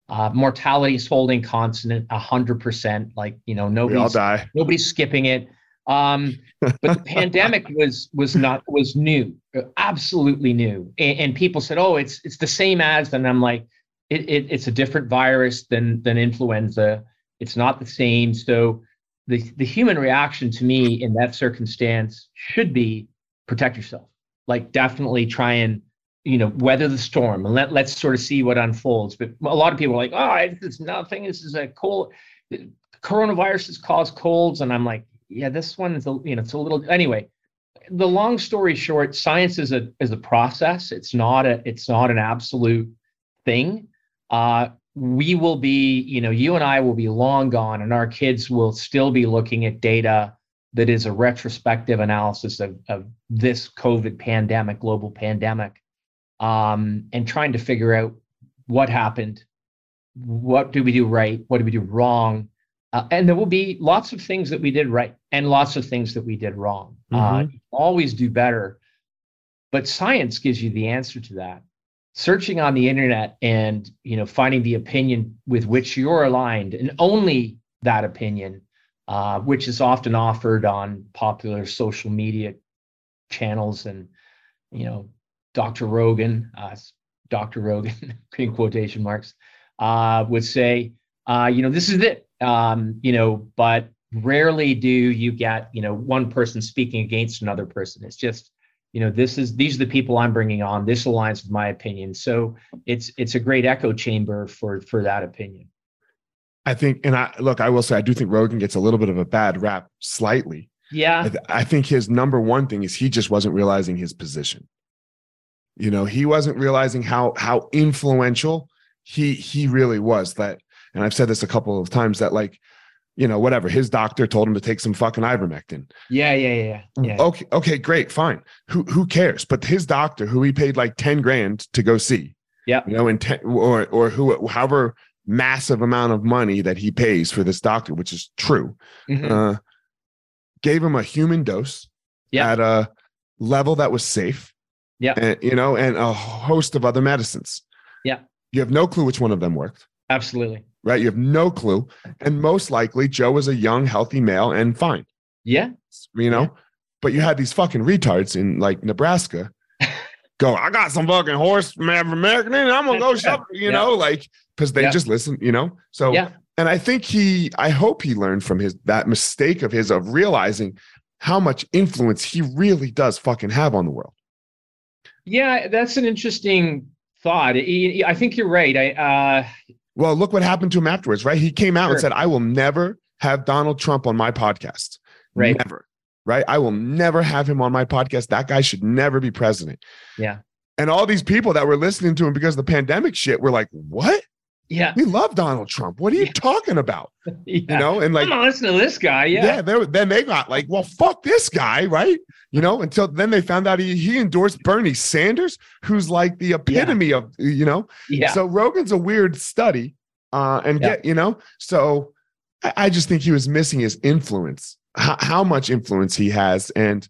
[0.08, 3.12] Uh, mortality is holding constant 100%.
[3.16, 4.16] Like, you know, nobody's,
[4.54, 5.48] nobody's skipping it.
[5.88, 9.36] Um, but the pandemic was was not was new,
[9.78, 10.92] absolutely new.
[10.98, 13.68] And, and, people said, "Oh, it's it's the same as," and I'm like,
[14.10, 17.04] it, it, "It's a different virus than than influenza.
[17.40, 18.82] It's not the same." So
[19.28, 23.08] the the human reaction to me in that circumstance should be
[23.48, 24.08] protect yourself.
[24.48, 25.82] Like definitely try and
[26.24, 29.16] you know weather the storm and let let's sort of see what unfolds.
[29.16, 31.24] But a lot of people are like, "Oh, it's nothing.
[31.24, 32.14] This is a cold."
[33.02, 36.58] Coronaviruses cause colds, and I'm like, yeah, this one is a you know it's a
[36.58, 37.28] little anyway.
[37.92, 40.92] The long story short, science is a is a process.
[40.92, 42.90] It's not a it's not an absolute
[43.46, 43.88] thing.
[44.30, 48.08] Uh, we will be, you know, you and I will be long gone, and our
[48.08, 50.36] kids will still be looking at data
[50.74, 55.82] that is a retrospective analysis of, of this COVID pandemic, global pandemic,
[56.40, 58.14] um, and trying to figure out
[58.68, 59.44] what happened,
[60.16, 62.50] what do we do right, what do we do wrong,
[62.96, 65.86] uh, and there will be lots of things that we did right and lots of
[65.86, 66.96] things that we did wrong.
[67.12, 67.56] Uh, mm-hmm.
[67.56, 68.80] Uh, always do better.
[69.74, 71.64] But science gives you the answer to that.
[72.16, 76.92] Searching on the internet and you know finding the opinion with which you're aligned and
[76.98, 78.62] only that opinion,
[79.08, 82.54] uh, which is often offered on popular social media
[83.30, 84.08] channels and
[84.72, 85.10] you know
[85.54, 85.88] Dr.
[85.88, 86.76] Rogan, uh,
[87.30, 87.62] Dr.
[87.62, 89.34] Rogan, in quotation marks,
[89.80, 90.94] uh, would say,
[91.28, 95.82] uh, you know, this is it um, you know, but rarely do you get, you
[95.82, 98.04] know, one person speaking against another person.
[98.06, 98.52] It's just,
[98.96, 100.86] you know, this is these are the people I'm bringing on.
[100.86, 102.14] This aligns with my opinion.
[102.14, 102.56] So
[102.86, 105.68] it's it's a great echo chamber for for that opinion.
[106.66, 108.98] I think, and I look, I will say, I do think Rogan gets a little
[108.98, 110.70] bit of a bad rap, slightly.
[110.94, 111.24] Yeah.
[111.26, 114.66] I, th- I think his number one thing is he just wasn't realizing his position.
[115.76, 118.70] You know, he wasn't realizing how how influential
[119.04, 120.36] he he really was.
[120.36, 120.60] That
[120.94, 122.62] and I've said this a couple of times that like,
[123.16, 125.90] you know, whatever, his doctor told him to take some fucking ivermectin.
[126.10, 126.82] Yeah, yeah, yeah.
[127.02, 127.22] yeah.
[127.22, 128.42] Okay, okay, great, fine.
[128.70, 129.46] Who who cares?
[129.46, 132.36] But his doctor, who he paid like 10 grand to go see.
[132.68, 132.82] Yeah.
[132.88, 137.32] You know, and ten, or or who however massive amount of money that he pays
[137.32, 138.76] for this doctor, which is true.
[139.10, 139.32] Mm-hmm.
[139.32, 139.56] Uh,
[140.62, 141.88] gave him a human dose
[142.32, 142.52] yeah.
[142.52, 142.92] at a
[143.40, 144.52] level that was safe.
[145.00, 145.36] Yeah.
[145.42, 147.62] You know, and a host of other medicines.
[148.04, 148.20] Yeah.
[148.52, 149.88] You have no clue which one of them worked.
[150.10, 151.02] Absolutely right?
[151.02, 151.88] You have no clue.
[152.22, 155.06] And most likely, Joe was a young, healthy male and fine.
[155.44, 155.72] Yeah.
[156.16, 156.50] You know, yeah.
[157.02, 159.52] but you had these fucking retards in like Nebraska
[160.40, 163.72] go, I got some fucking horse man American and I'm gonna go shop, you yeah.
[163.72, 164.92] know, like because they yeah.
[164.92, 165.78] just listen, you know.
[165.92, 166.30] So yeah.
[166.58, 170.10] and I think he I hope he learned from his that mistake of his of
[170.10, 170.78] realizing
[171.20, 174.14] how much influence he really does fucking have on the world.
[175.26, 176.90] Yeah, that's an interesting
[177.24, 177.56] thought.
[177.56, 178.76] I think you're right.
[178.76, 181.38] I uh well, look what happened to him afterwards, right?
[181.38, 181.92] He came out sure.
[181.94, 185.00] and said, I will never have Donald Trump on my podcast.
[185.34, 185.58] Right.
[185.58, 185.88] Never.
[186.26, 186.44] Right.
[186.48, 188.28] I will never have him on my podcast.
[188.28, 189.80] That guy should never be president.
[190.18, 190.40] Yeah.
[190.78, 193.52] And all these people that were listening to him because of the pandemic shit were
[193.52, 194.24] like, what?
[194.70, 194.94] Yeah.
[194.96, 196.00] We love Donald Trump.
[196.00, 196.32] What are you yeah.
[196.34, 197.12] talking about?
[197.26, 197.34] yeah.
[197.46, 199.26] You know, and like, come on, listen to this guy.
[199.26, 199.62] Yeah.
[199.62, 199.86] Yeah.
[199.86, 201.86] Then they got like, well, fuck this guy.
[201.86, 202.20] Right.
[202.52, 206.54] You know, until then they found out he, he endorsed Bernie Sanders, who's like the
[206.54, 207.18] epitome yeah.
[207.18, 208.32] of, you know, yeah.
[208.32, 209.96] So Rogan's a weird study.
[210.34, 212.12] Uh, and get, you know, so
[212.62, 216.72] I, I, just think he was missing his influence, how, how much influence he has.
[216.72, 217.08] And,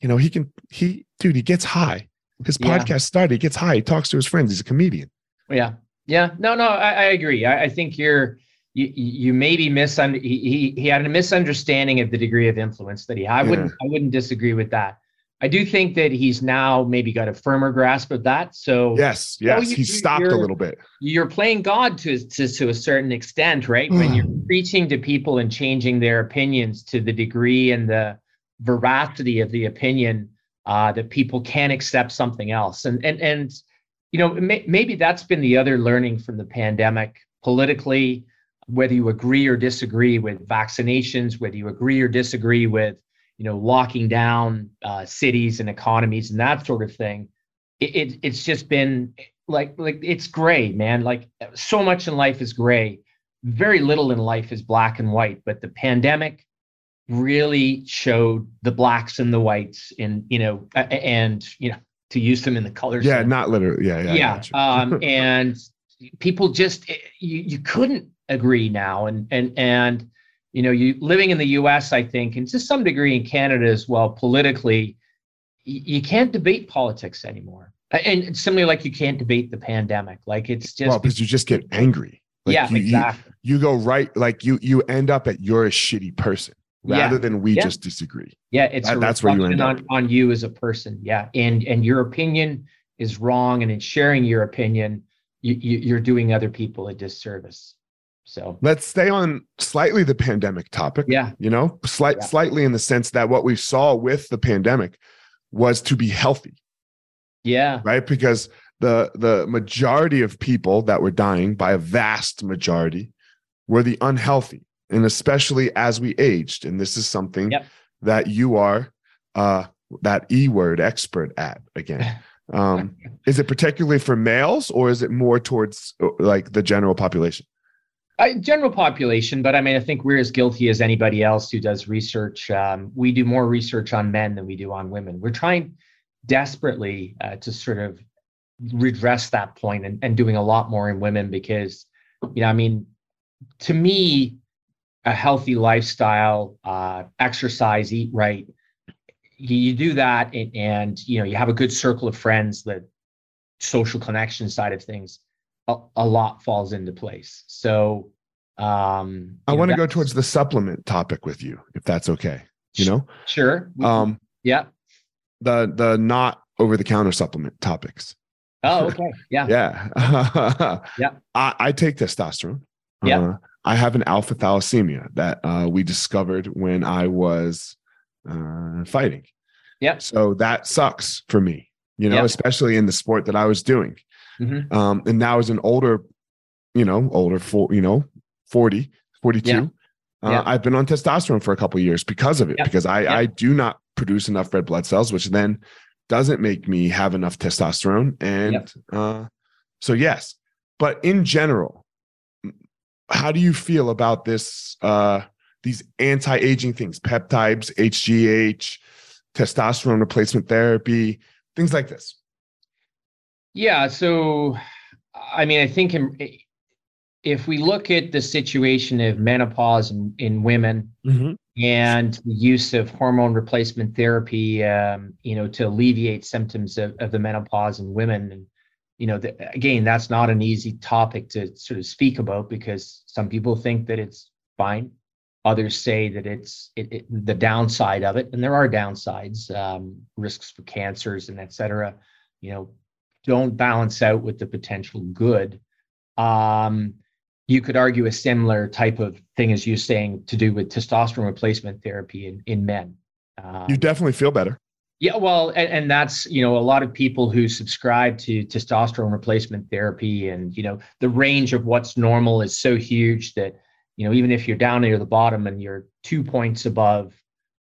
[0.00, 2.08] you know, he can, he, dude, he gets high.
[2.44, 3.76] His podcast started, he gets high.
[3.76, 4.50] He talks to his friends.
[4.50, 5.10] He's a comedian.
[5.48, 5.74] Yeah.
[6.08, 7.44] Yeah, no, no, I, I agree.
[7.44, 8.38] I, I, think you're
[8.72, 13.04] you you maybe misunder he, he, he had a misunderstanding of the degree of influence
[13.06, 13.40] that he had.
[13.40, 13.50] I yeah.
[13.50, 14.98] wouldn't I wouldn't disagree with that.
[15.40, 18.56] I do think that he's now maybe got a firmer grasp of that.
[18.56, 20.78] So yes, yes, you, he stopped a little bit.
[21.00, 23.90] You're playing God to, to to a certain extent, right?
[23.90, 28.18] when you're preaching to people and changing their opinions to the degree and the
[28.60, 30.30] veracity of the opinion
[30.66, 33.52] uh, that people can accept something else, and and and
[34.12, 38.24] you know, may, maybe that's been the other learning from the pandemic politically,
[38.66, 43.00] whether you agree or disagree with vaccinations, whether you agree or disagree with,
[43.36, 47.28] you know, locking down uh, cities and economies and that sort of thing.
[47.80, 49.14] It, it, it's just been
[49.46, 51.02] like like it's gray, man.
[51.02, 53.00] Like so much in life is gray.
[53.44, 55.42] Very little in life is black and white.
[55.44, 56.44] But the pandemic
[57.08, 61.78] really showed the blacks and the whites, and you know, and you know,
[62.10, 63.04] to use them in the colors.
[63.04, 63.86] Yeah, not literally.
[63.86, 64.42] Yeah, yeah.
[64.42, 64.42] Yeah.
[64.54, 65.56] um, and
[66.18, 70.10] people just eh, you you couldn't agree now, and and and
[70.52, 71.92] you know, you living in the U.S.
[71.92, 74.96] I think, and to some degree in Canada as well, politically,
[75.64, 77.72] you can't debate politics anymore.
[77.90, 80.18] And similarly, like you can't debate the pandemic.
[80.26, 82.22] Like it's just well, because you just get angry.
[82.44, 83.32] Like yeah, you, exactly.
[83.42, 87.16] You, you, go right, like you you end up at you're a shitty person rather
[87.16, 87.20] Yeah.
[87.20, 87.62] than we Yeah.
[87.64, 88.32] just disagree.
[88.50, 90.98] Yeah, it's That- that's where you end on, on you as a person.
[91.02, 92.66] Yeah, and and your opinion
[92.98, 95.02] is wrong, and in sharing your opinion,
[95.42, 97.74] you, you you're doing other people a disservice.
[98.24, 101.06] So Let's stay on slightly the pandemic topic.
[101.08, 102.26] yeah, You know, slight Yeah.
[102.26, 104.98] slightly in the sense that what we saw with the pandemic
[105.50, 106.54] was to be healthy,
[107.44, 108.06] yeah, right?
[108.06, 108.48] Because
[108.80, 113.12] the the majority of people that were dying by a vast majority
[113.66, 117.66] were the unhealthy and especially as we aged and this is something Yep.
[118.02, 118.92] that you are
[119.34, 119.64] uh
[120.02, 122.18] that e word expert at again
[122.52, 122.96] um
[123.26, 127.46] is it particularly for males or is it more towards uh, like the general population
[128.20, 131.60] I, general population, but I mean, I think we're as guilty as anybody else who
[131.60, 132.50] does research.
[132.50, 135.20] Um, we do more research on men than we do on women.
[135.20, 135.76] We're trying
[136.26, 138.00] desperately uh, to sort of
[138.72, 141.86] redress that point and, and doing a lot more in women because,
[142.34, 142.86] you know, I mean,
[143.60, 144.38] to me,
[145.04, 148.46] a healthy lifestyle, uh, exercise, eat right,
[149.36, 152.62] you, you do that and, and, you know, you have a good circle of friends,
[152.62, 152.84] the
[153.60, 155.20] social connection side of things,
[155.68, 157.44] a, a lot falls into place.
[157.46, 158.10] So,
[158.58, 162.42] um, i want to go towards the supplement topic with you if that's okay
[162.74, 163.70] you know Sure.
[163.76, 164.64] we- um yeah.
[165.40, 168.16] the the not over the counter supplement topics
[168.64, 169.12] Oh, okay.
[169.30, 169.46] Yeah.
[169.96, 170.78] Yeah.
[170.98, 171.10] Yeah.
[171.34, 172.62] I, I take testosterone.
[173.04, 173.20] Yeah.
[173.20, 177.76] Uh, I have an alpha thalassemia that uh, we discovered when I was
[178.28, 179.24] uh, fighting.
[179.80, 179.98] Yeah.
[179.98, 182.24] So that sucks for me, you know, Yeah.
[182.24, 183.96] especially in the sport that I was doing.
[184.40, 184.72] Mhm.
[184.72, 186.02] Um, and now as an older,
[186.74, 188.04] you know, older, for, you know,
[188.50, 188.90] 40,
[189.22, 189.60] 42, Yeah.
[190.22, 190.42] uh, Yeah.
[190.46, 192.64] I've been on testosterone for a couple of years because of it, Yeah.
[192.64, 193.06] because I.
[193.20, 195.58] I do not produce enough red blood cells, which then
[196.08, 198.16] doesn't make me have enough testosterone.
[198.22, 198.68] And Yep.
[198.92, 199.24] uh,
[199.80, 200.36] so, yes.
[200.78, 201.84] But in general,
[203.08, 204.76] how do you feel about this?
[204.82, 205.22] Uh,
[205.62, 208.78] these anti-aging things, peptides, HGH,
[209.34, 211.20] testosterone replacement therapy,
[211.56, 212.16] things like this.
[213.54, 213.88] Yeah.
[213.88, 214.56] So,
[215.32, 216.16] I mean, I think in,
[217.22, 220.92] if we look at the situation of menopause in, in women
[221.56, 227.10] and the use of hormone replacement therapy, um, you know, to alleviate symptoms of, of
[227.10, 228.46] the menopause in women, and
[228.98, 233.02] you know, the, again, that's not an easy topic to sort of speak about because
[233.06, 234.90] some people think that it's fine,
[235.44, 239.96] others say that it's it, it, the downside of it, and there are downsides, um,
[240.16, 241.94] risks for cancers and et cetera.
[242.40, 242.70] You know,
[243.24, 245.60] don't balance out with the potential good.
[246.16, 246.94] Um,
[247.46, 251.24] you could argue a similar type of thing as you're saying to do with testosterone
[251.24, 252.96] replacement therapy in, in men.
[253.42, 254.58] Um, You definitely feel better.
[255.00, 259.12] Yeah, well, and, and that's you know a lot of people who subscribe to testosterone
[259.12, 263.60] replacement therapy, and you know the range of what's normal is so huge that
[263.96, 267.14] you know even if you're down near the bottom and you're two points above,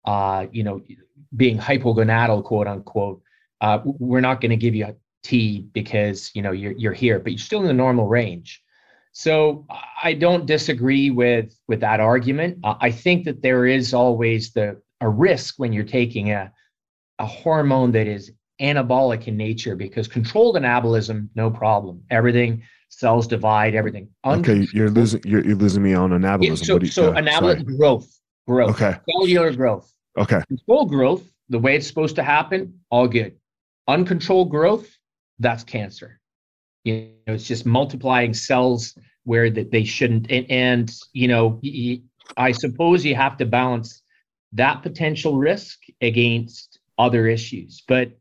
[0.04, 0.80] uh, you know,
[1.36, 3.20] being hypogonadal, quote unquote,
[3.60, 4.94] uh, we're not going to give you a
[5.24, 8.62] T because you know you're you're here, but you're still in the normal range.
[9.10, 9.66] So
[10.02, 12.58] I don't disagree with with that argument.
[12.62, 16.52] Uh, I think that there is always the a risk when you're taking a
[17.18, 22.02] a hormone that is anabolic in nature because controlled anabolism, no problem.
[22.10, 24.08] Everything cells divide, everything.
[24.24, 26.64] Okay, you're losing you're, you're losing me on Yeah, anabolism.
[26.64, 27.76] so you- so uh, anabolism sorry.
[27.76, 28.98] growth, growth, Okay.
[29.10, 29.92] cellular growth.
[30.16, 30.40] Okay.
[30.48, 33.36] Controlled growth, the way it's supposed to happen, all good.
[33.88, 34.88] Uncontrolled growth,
[35.40, 36.20] that's cancer.
[36.84, 40.30] You know, it's just multiplying cells where that they shouldn't.
[40.30, 41.60] And, and you know,
[42.36, 44.02] I suppose you have to balance
[44.52, 48.12] that potential risk against other issues, but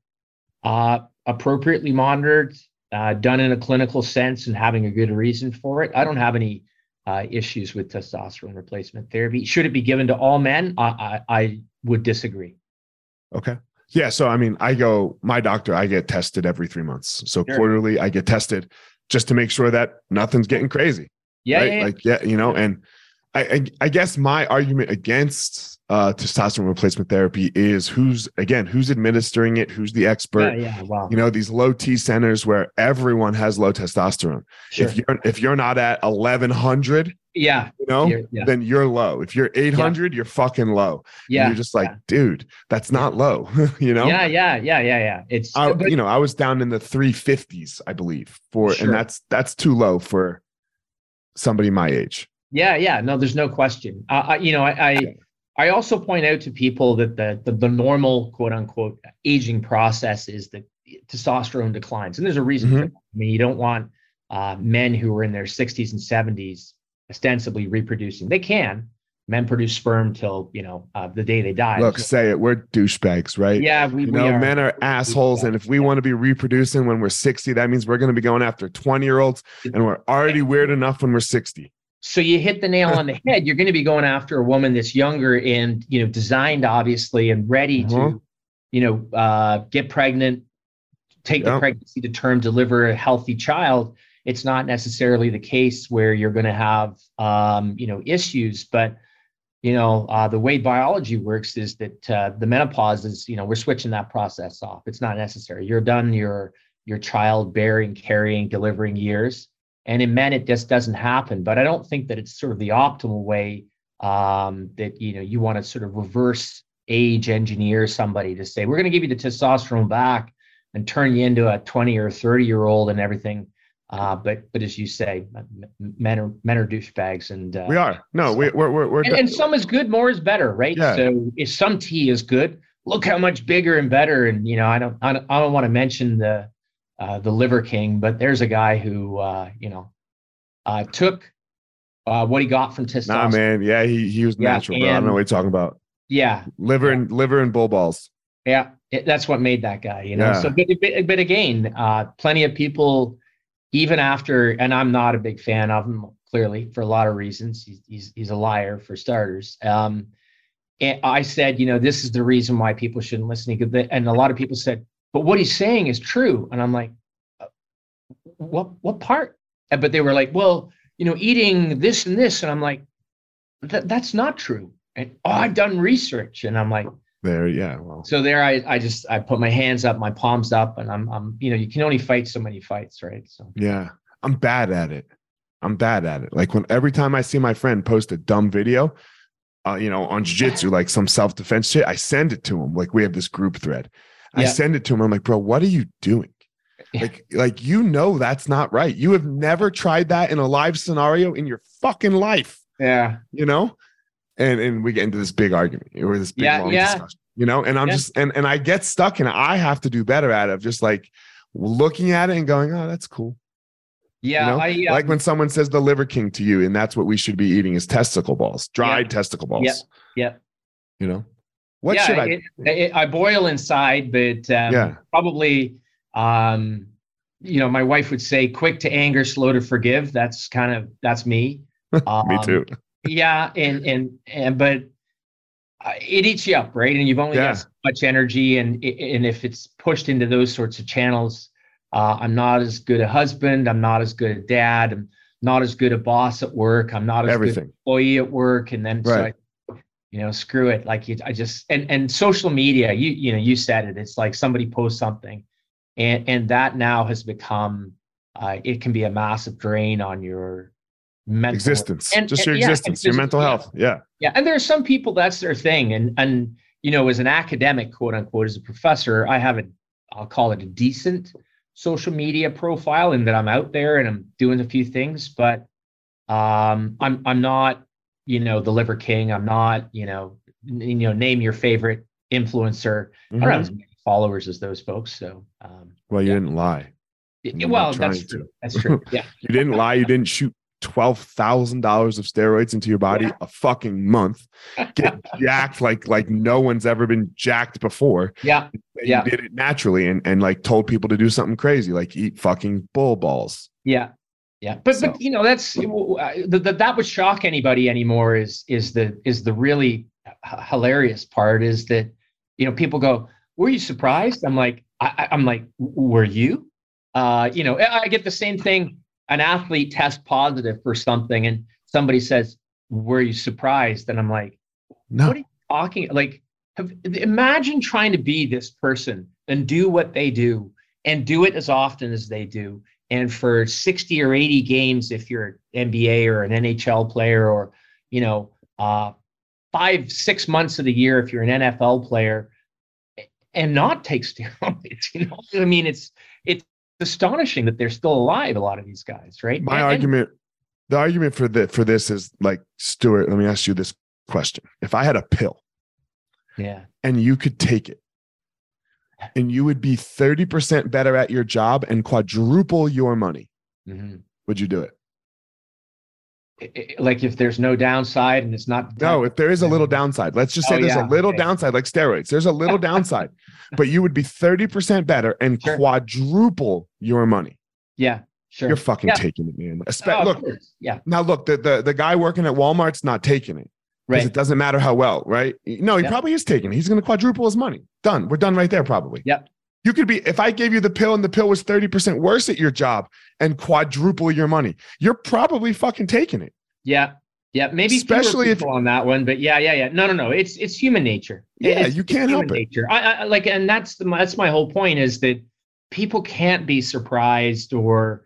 [0.63, 2.55] uh, appropriately monitored,
[2.91, 5.91] uh, done in a clinical sense, and having a good reason for it.
[5.95, 6.63] I don't have any
[7.05, 9.45] uh, issues with testosterone replacement therapy.
[9.45, 10.73] Should it be given to all men?
[10.77, 12.55] I, I, I would disagree.
[13.35, 13.57] Okay.
[13.89, 14.09] Yeah.
[14.09, 17.23] So I mean, I go, my doctor, I get tested every three months.
[17.29, 17.57] So Sure.
[17.57, 18.71] quarterly, I get tested
[19.09, 21.09] just to make sure that nothing's getting crazy.
[21.43, 21.67] Yeah, right?
[21.67, 21.83] yeah, yeah.
[21.83, 22.83] Like, yeah, you know, and
[23.33, 28.89] I, I, I guess my argument against uh, testosterone replacement therapy is who's again who's
[28.89, 30.57] administering it, who's the expert.
[30.57, 30.81] yeah, yeah.
[30.83, 31.07] Wow.
[31.11, 34.43] You know, these low T centers where everyone has low testosterone.
[34.71, 34.87] Sure.
[34.87, 38.45] If you're if you're not at eleven hundred, yeah, you know, You're- yeah.
[38.45, 39.21] then you're low.
[39.21, 40.97] If you're eight hundred, you're fucking low.
[40.97, 41.47] And yeah.
[41.47, 41.95] you're just like, yeah.
[42.07, 43.49] dude, that's not low.
[43.79, 44.07] you know.
[44.07, 45.23] Yeah, yeah, yeah, yeah, yeah.
[45.29, 48.85] It's I, but- you know, I was down in the 350s, I believe, for Sure.
[48.85, 50.41] and that's that's too low for
[51.35, 52.29] somebody my age.
[52.51, 53.01] yeah, yeah.
[53.01, 54.05] No, there's no question.
[54.09, 55.15] Uh, I, you know, I, I
[55.57, 60.27] I also point out to people that the, the, the normal quote unquote aging process
[60.27, 60.63] is that
[61.07, 62.79] testosterone declines, and there's a reason mm-hmm.
[62.79, 62.93] for that.
[62.93, 63.91] I mean, you don't want
[64.29, 66.73] uh, men who are in their 60s and 70s
[67.09, 68.29] ostensibly reproducing.
[68.29, 68.89] They can.
[69.29, 71.79] Men produce sperm till you know uh, the day they die.
[71.79, 72.37] Look, so, say it.
[72.37, 73.61] We're douchebags, right?
[73.61, 74.37] Yeah, we, you know, are.
[74.37, 75.85] men are assholes, and if we yeah.
[75.85, 78.67] want to be reproducing when we're 60, that means we're going to be going after
[78.67, 81.71] 20 year olds, and we're already weird enough when we're 60.
[82.05, 83.47] So you hit the nail on the head.
[83.47, 87.29] You're going to be going after a woman that's younger and you know designed obviously
[87.29, 87.95] and ready uh-huh.
[87.95, 88.21] to,
[88.71, 90.43] you know, uh, get pregnant,
[91.23, 91.53] take yep.
[91.53, 93.95] the pregnancy to term, deliver a healthy child.
[94.25, 98.65] It's not necessarily the case where you're going to have, um, you know, issues.
[98.65, 98.97] But
[99.61, 103.45] you know, uh, the way biology works is that uh, the menopause is, you know,
[103.45, 104.83] we're switching that process off.
[104.87, 105.65] It's not necessary.
[105.65, 106.51] You're done your
[106.85, 109.47] your child bearing, carrying, delivering years
[109.85, 111.43] and in men, it just doesn't happen.
[111.43, 113.65] But I don't think that it's sort of the optimal way
[113.99, 118.65] um, that you know you want to sort of reverse age engineer somebody to say
[118.65, 120.33] we're going to give you the testosterone back
[120.73, 123.47] and turn you into a 20 or 30 year old and everything.
[123.89, 125.27] Uh, but but as you say,
[125.79, 128.03] men are men are douchebags, and uh, we are.
[128.13, 130.75] No, so, we, we're we're, we're and, and, some is good, more is better, right?
[130.75, 130.95] Yeah.
[130.95, 134.25] So if some T is good, look how much bigger and better.
[134.25, 136.49] And you know, I don't I don't, I don't want to mention the
[136.99, 139.91] uh, the Liver King, but there's a guy who uh, you know
[140.65, 141.31] uh, took
[142.05, 143.07] uh, what he got from testosterone.
[143.07, 144.89] Nah, man, yeah, he he was natural, yeah, bro.
[144.89, 145.79] I don't know what you're talking about.
[146.09, 146.93] Yeah, liver yeah.
[146.93, 148.09] and liver and bull balls.
[148.45, 150.03] Yeah, it, that's what made that guy.
[150.03, 150.41] You know, yeah.
[150.41, 153.17] so but, but, but again, uh, plenty of people,
[153.71, 157.15] even after, and I'm not a big fan of him clearly for a lot of
[157.15, 157.63] reasons.
[157.63, 159.57] He's he's, he's a liar for starters.
[159.61, 160.07] Um,
[160.79, 163.57] and I said, you know, this is the reason why people shouldn't listen.
[163.89, 166.49] And a lot of people said, but what he's saying is true.
[166.51, 166.91] And I'm like,
[167.39, 167.45] uh,
[168.37, 169.39] what what part?
[169.69, 172.83] But they were like, well, you know, eating this and this, and I'm like,
[173.61, 174.73] that that's not true.
[174.95, 176.87] And oh, I've done research, and I'm like,
[177.23, 177.77] there, yeah.
[177.79, 180.91] Well, so there, I I just I put my hands up, my palms up, and
[180.91, 183.23] I'm I'm you know, you can only fight so many fights, right?
[183.27, 183.89] So yeah,
[184.21, 185.07] I'm bad at it.
[185.61, 186.33] I'm bad at it.
[186.33, 188.93] Like when every time I see my friend post a dumb video,
[189.65, 192.73] uh, you know, on jiu-jitsu, like some self-defense shit, I send it to him.
[192.73, 193.89] Like we have this group thread.
[194.33, 195.01] I send it to him.
[195.01, 196.33] I'm like, bro, what are you doing?
[196.93, 198.95] Like, like you know that's not right.
[198.95, 202.59] You have never tried that in a live scenario in your fucking life.
[202.79, 203.17] Yeah.
[203.31, 203.77] You know?
[204.37, 206.85] And and we get into this big argument or this big yeah, long yeah.
[206.93, 207.19] discussion.
[207.35, 210.03] You know, and I'm just and and I get stuck and I have to do
[210.03, 211.09] better at it of just like
[211.55, 213.35] looking at it and going, oh, that's cool.
[214.21, 214.59] Yeah, you know?
[214.59, 217.17] I, uh, like when someone says the liver king to you, and that's what we
[217.17, 219.17] should be eating is testicle balls, dried yeah.
[219.17, 219.65] testicle balls.
[219.65, 219.73] Yeah,
[220.15, 220.33] yeah.
[220.99, 221.25] You know,
[221.83, 222.25] what yeah, should I?
[222.27, 224.95] It, it, I boil inside, but um, yeah.
[225.11, 225.75] probably,
[226.13, 226.87] um,
[227.41, 230.89] you know, my wife would say, "Quick to anger, slow to forgive." That's kind of
[231.01, 231.61] that's me.
[232.07, 232.65] Um, me too.
[233.05, 234.83] yeah, and and and but
[235.85, 236.95] uh, it eats you up, right?
[236.95, 237.49] And you've only yeah.
[237.49, 241.49] got so much energy, and and if it's pushed into those sorts of channels,
[241.91, 243.67] uh, I'm not as good a husband.
[243.67, 244.93] I'm not as good a dad.
[244.93, 245.09] I'm
[245.41, 246.93] not as good a boss at work.
[246.93, 247.65] I'm not as Everything.
[247.65, 248.71] good employee at work.
[248.71, 249.35] And then right.
[249.35, 249.39] so
[250.13, 250.85] you know screw it.
[250.85, 254.15] Like you, i just and and social media you you know you said it it's
[254.15, 255.43] like somebody posts something
[255.97, 257.93] and and that now has become
[258.35, 260.71] uh, it can be a massive drain on your
[261.25, 262.15] mental existence.
[262.15, 263.71] and, just your and, existence yeah, your mental health.
[263.73, 264.01] Yeah.
[264.19, 267.27] Yeah and there are some people that's their thing and and you know as an
[267.27, 269.63] academic quote unquote as a professor i have a
[270.13, 271.33] i'll call it a decent
[271.73, 275.65] social media profile in that i'm out there and i'm doing a few things but
[276.27, 277.87] um i'm i'm not
[278.25, 279.31] you know, the Liver King.
[279.31, 283.09] I'm not, you know, you know, name your favorite influencer.
[283.31, 283.37] Mm-hmm.
[283.37, 285.17] I don't have as many followers as those folks.
[285.17, 286.33] So, um, well, you yeah.
[286.35, 286.93] didn't lie.
[287.67, 288.27] well, that's to.
[288.27, 288.49] true.
[288.61, 289.01] That's true.
[289.11, 289.25] Yeah.
[289.41, 289.95] you didn't lie.
[289.95, 293.31] You didn't shoot twelve thousand dollars of steroids into your body yeah.
[293.41, 294.45] a fucking month.
[294.95, 298.33] Get jacked like like no one's ever been jacked before.
[298.43, 298.69] Yeah.
[298.97, 299.23] And yeah.
[299.23, 302.37] You did it naturally and and like told people to do something crazy, like eat
[302.37, 303.69] fucking bull balls.
[303.83, 304.09] Yeah.
[304.63, 305.11] Yeah, but so.
[305.11, 308.37] but you know that's that that would shock anybody anymore.
[308.37, 310.07] Is is the is the really
[310.69, 312.09] hilarious part is that
[312.55, 316.71] you know people go, "Were you surprised?" I'm like, I, I'm like, "Were you?"
[317.13, 318.99] Uh, you know, I get the same thing.
[319.27, 322.55] An athlete tests positive for something, and somebody says,
[322.89, 324.57] "Were you surprised?" And I'm like,
[325.09, 326.07] "No." What are you talking?
[326.09, 326.41] Like,
[326.77, 330.71] have, imagine trying to be this person and do what they do,
[331.03, 332.81] and do it as often as they do,
[333.13, 337.71] and for 60 or 80 games, if you're an NBA or an NHL player, or
[338.09, 338.49] you know,
[338.79, 339.11] uh,
[339.71, 342.49] five, six months of the year if you're an NFL player,
[343.53, 346.11] and not take steroids, you know, I mean, it's
[346.43, 346.65] it's
[346.99, 348.55] astonishing that they're still alive.
[348.55, 349.61] A lot of these guys, right?
[349.61, 350.29] My and, argument,
[350.89, 353.29] the argument for the for this is like Stuart.
[353.29, 353.93] Let me ask you this
[354.27, 354.63] question.
[354.81, 355.61] If I had a pill
[356.57, 356.85] Yeah.
[357.03, 358.01] and you could take it
[359.35, 363.49] and you would be 30% better at your job and quadruple your money,
[363.87, 364.21] Mhm.
[364.47, 364.91] would you do it?
[366.99, 370.35] Like if there's no downside and it's not No, if there is a little downside,
[370.35, 371.37] let's just say Oh, there's yeah, a little okay.
[371.39, 372.27] downside, like steroids.
[372.29, 373.29] There's a little downside,
[373.75, 375.75] but you would be 30% better and Sure.
[375.75, 377.57] quadruple your money.
[377.97, 378.69] yeah, sure.
[378.69, 379.13] You're fucking Yeah.
[379.15, 379.79] taking it, man.
[379.87, 380.43] Espe- Oh, look,
[380.79, 383.69] yeah, now look, the, the the guy working at Walmart's not taking it
[384.07, 384.25] right.
[384.25, 385.55] it doesn't matter how well, right?
[385.65, 386.09] No, he Yeah.
[386.09, 386.75] probably is taking it.
[386.75, 387.83] He's going to quadruple his money.
[388.03, 388.27] Done.
[388.29, 389.21] We're done right there, probably.
[389.25, 389.47] Yep.
[389.85, 392.47] You could be, if I gave you the pill and the pill was 30% worse
[392.49, 393.07] at your job
[393.41, 396.53] and quadruple your money, you're probably fucking taking it.
[396.85, 397.11] Yeah,
[397.53, 397.67] yeah.
[397.73, 399.89] Maybe Especially if- on that one, but yeah, yeah, yeah.
[399.89, 400.31] No, no, no.
[400.31, 401.43] It's it's human nature.
[401.59, 402.69] Yeah, It's- you can't human help it.
[402.69, 402.87] Nature.
[402.89, 405.41] I, I like, and that's the that's my whole point is that
[405.91, 408.23] people can't be surprised or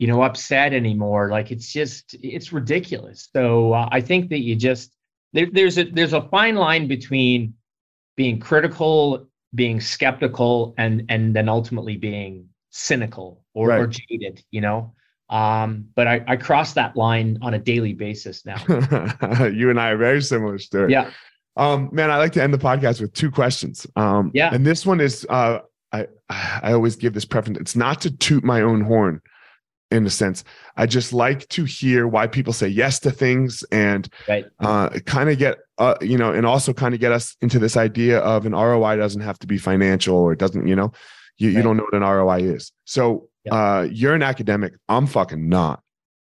[0.00, 1.28] you know upset anymore.
[1.30, 3.28] Like it's just it's ridiculous.
[3.32, 4.94] So uh, I think that you just
[5.32, 7.54] there, there's a there's a fine line between
[8.16, 14.42] being critical, being skeptical, and and then ultimately being cynical or, or jaded.
[14.50, 14.94] You know.
[15.30, 18.56] Um, but I, I cross that line on a daily basis now.
[19.48, 20.90] you and I are very similar, Stuart.
[20.90, 21.10] Yeah.
[21.56, 23.86] Um, man, I like to end the podcast with two questions.
[23.96, 24.54] Um, Yeah.
[24.54, 25.58] And this one is, uh,
[25.92, 27.58] I, I always give this preference.
[27.58, 29.20] It's not to toot my own horn
[29.90, 30.44] in a sense.
[30.76, 34.44] I just like to hear why people say yes to things and Right.
[34.60, 37.76] uh, kind of get, uh, you know, and also kind of get us into this
[37.76, 40.92] idea of an ROI doesn't have to be financial or it doesn't, you know,
[41.38, 42.72] you, you don't know what an ROI is.
[42.84, 43.54] So Yeah.
[43.54, 44.74] uh, you're an academic.
[44.88, 45.80] I'm fucking not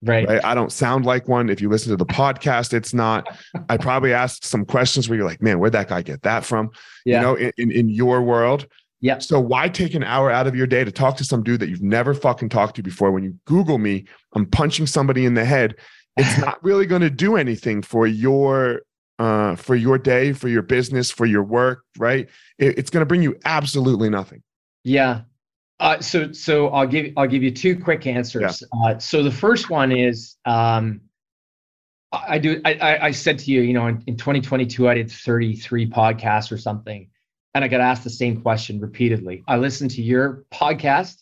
[0.04, 0.28] Right.
[0.28, 0.44] right?
[0.46, 1.50] I don't sound like one.
[1.50, 3.28] If you listen to the podcast, it's not.
[3.70, 6.70] I probably asked some questions where you're like, man, where'd that guy get that from?
[7.06, 7.18] Yeah.
[7.18, 8.66] You know, in, in, in your world.
[9.02, 9.18] Yeah.
[9.20, 11.70] So why take an hour out of your day to talk to some dude that
[11.70, 13.12] you've never fucking talked to before?
[13.12, 15.76] When you Google me, I'm punching somebody in the head.
[16.18, 18.82] It's not really going to do anything for your
[19.20, 22.30] uh for your day, for your business, for your work, right?
[22.58, 24.44] It- it's going to bring you absolutely nothing.
[24.84, 25.22] Yeah.
[25.80, 28.62] Uh, so so I'll give I'll give you two quick answers.
[28.86, 31.02] Uh, so the first one is um,
[32.12, 35.12] I do I, I I said to you you know in, in 2022 I did
[35.12, 37.10] 33 podcasts or something,
[37.54, 39.44] and I got asked the same question repeatedly.
[39.48, 41.18] I listened to your podcast.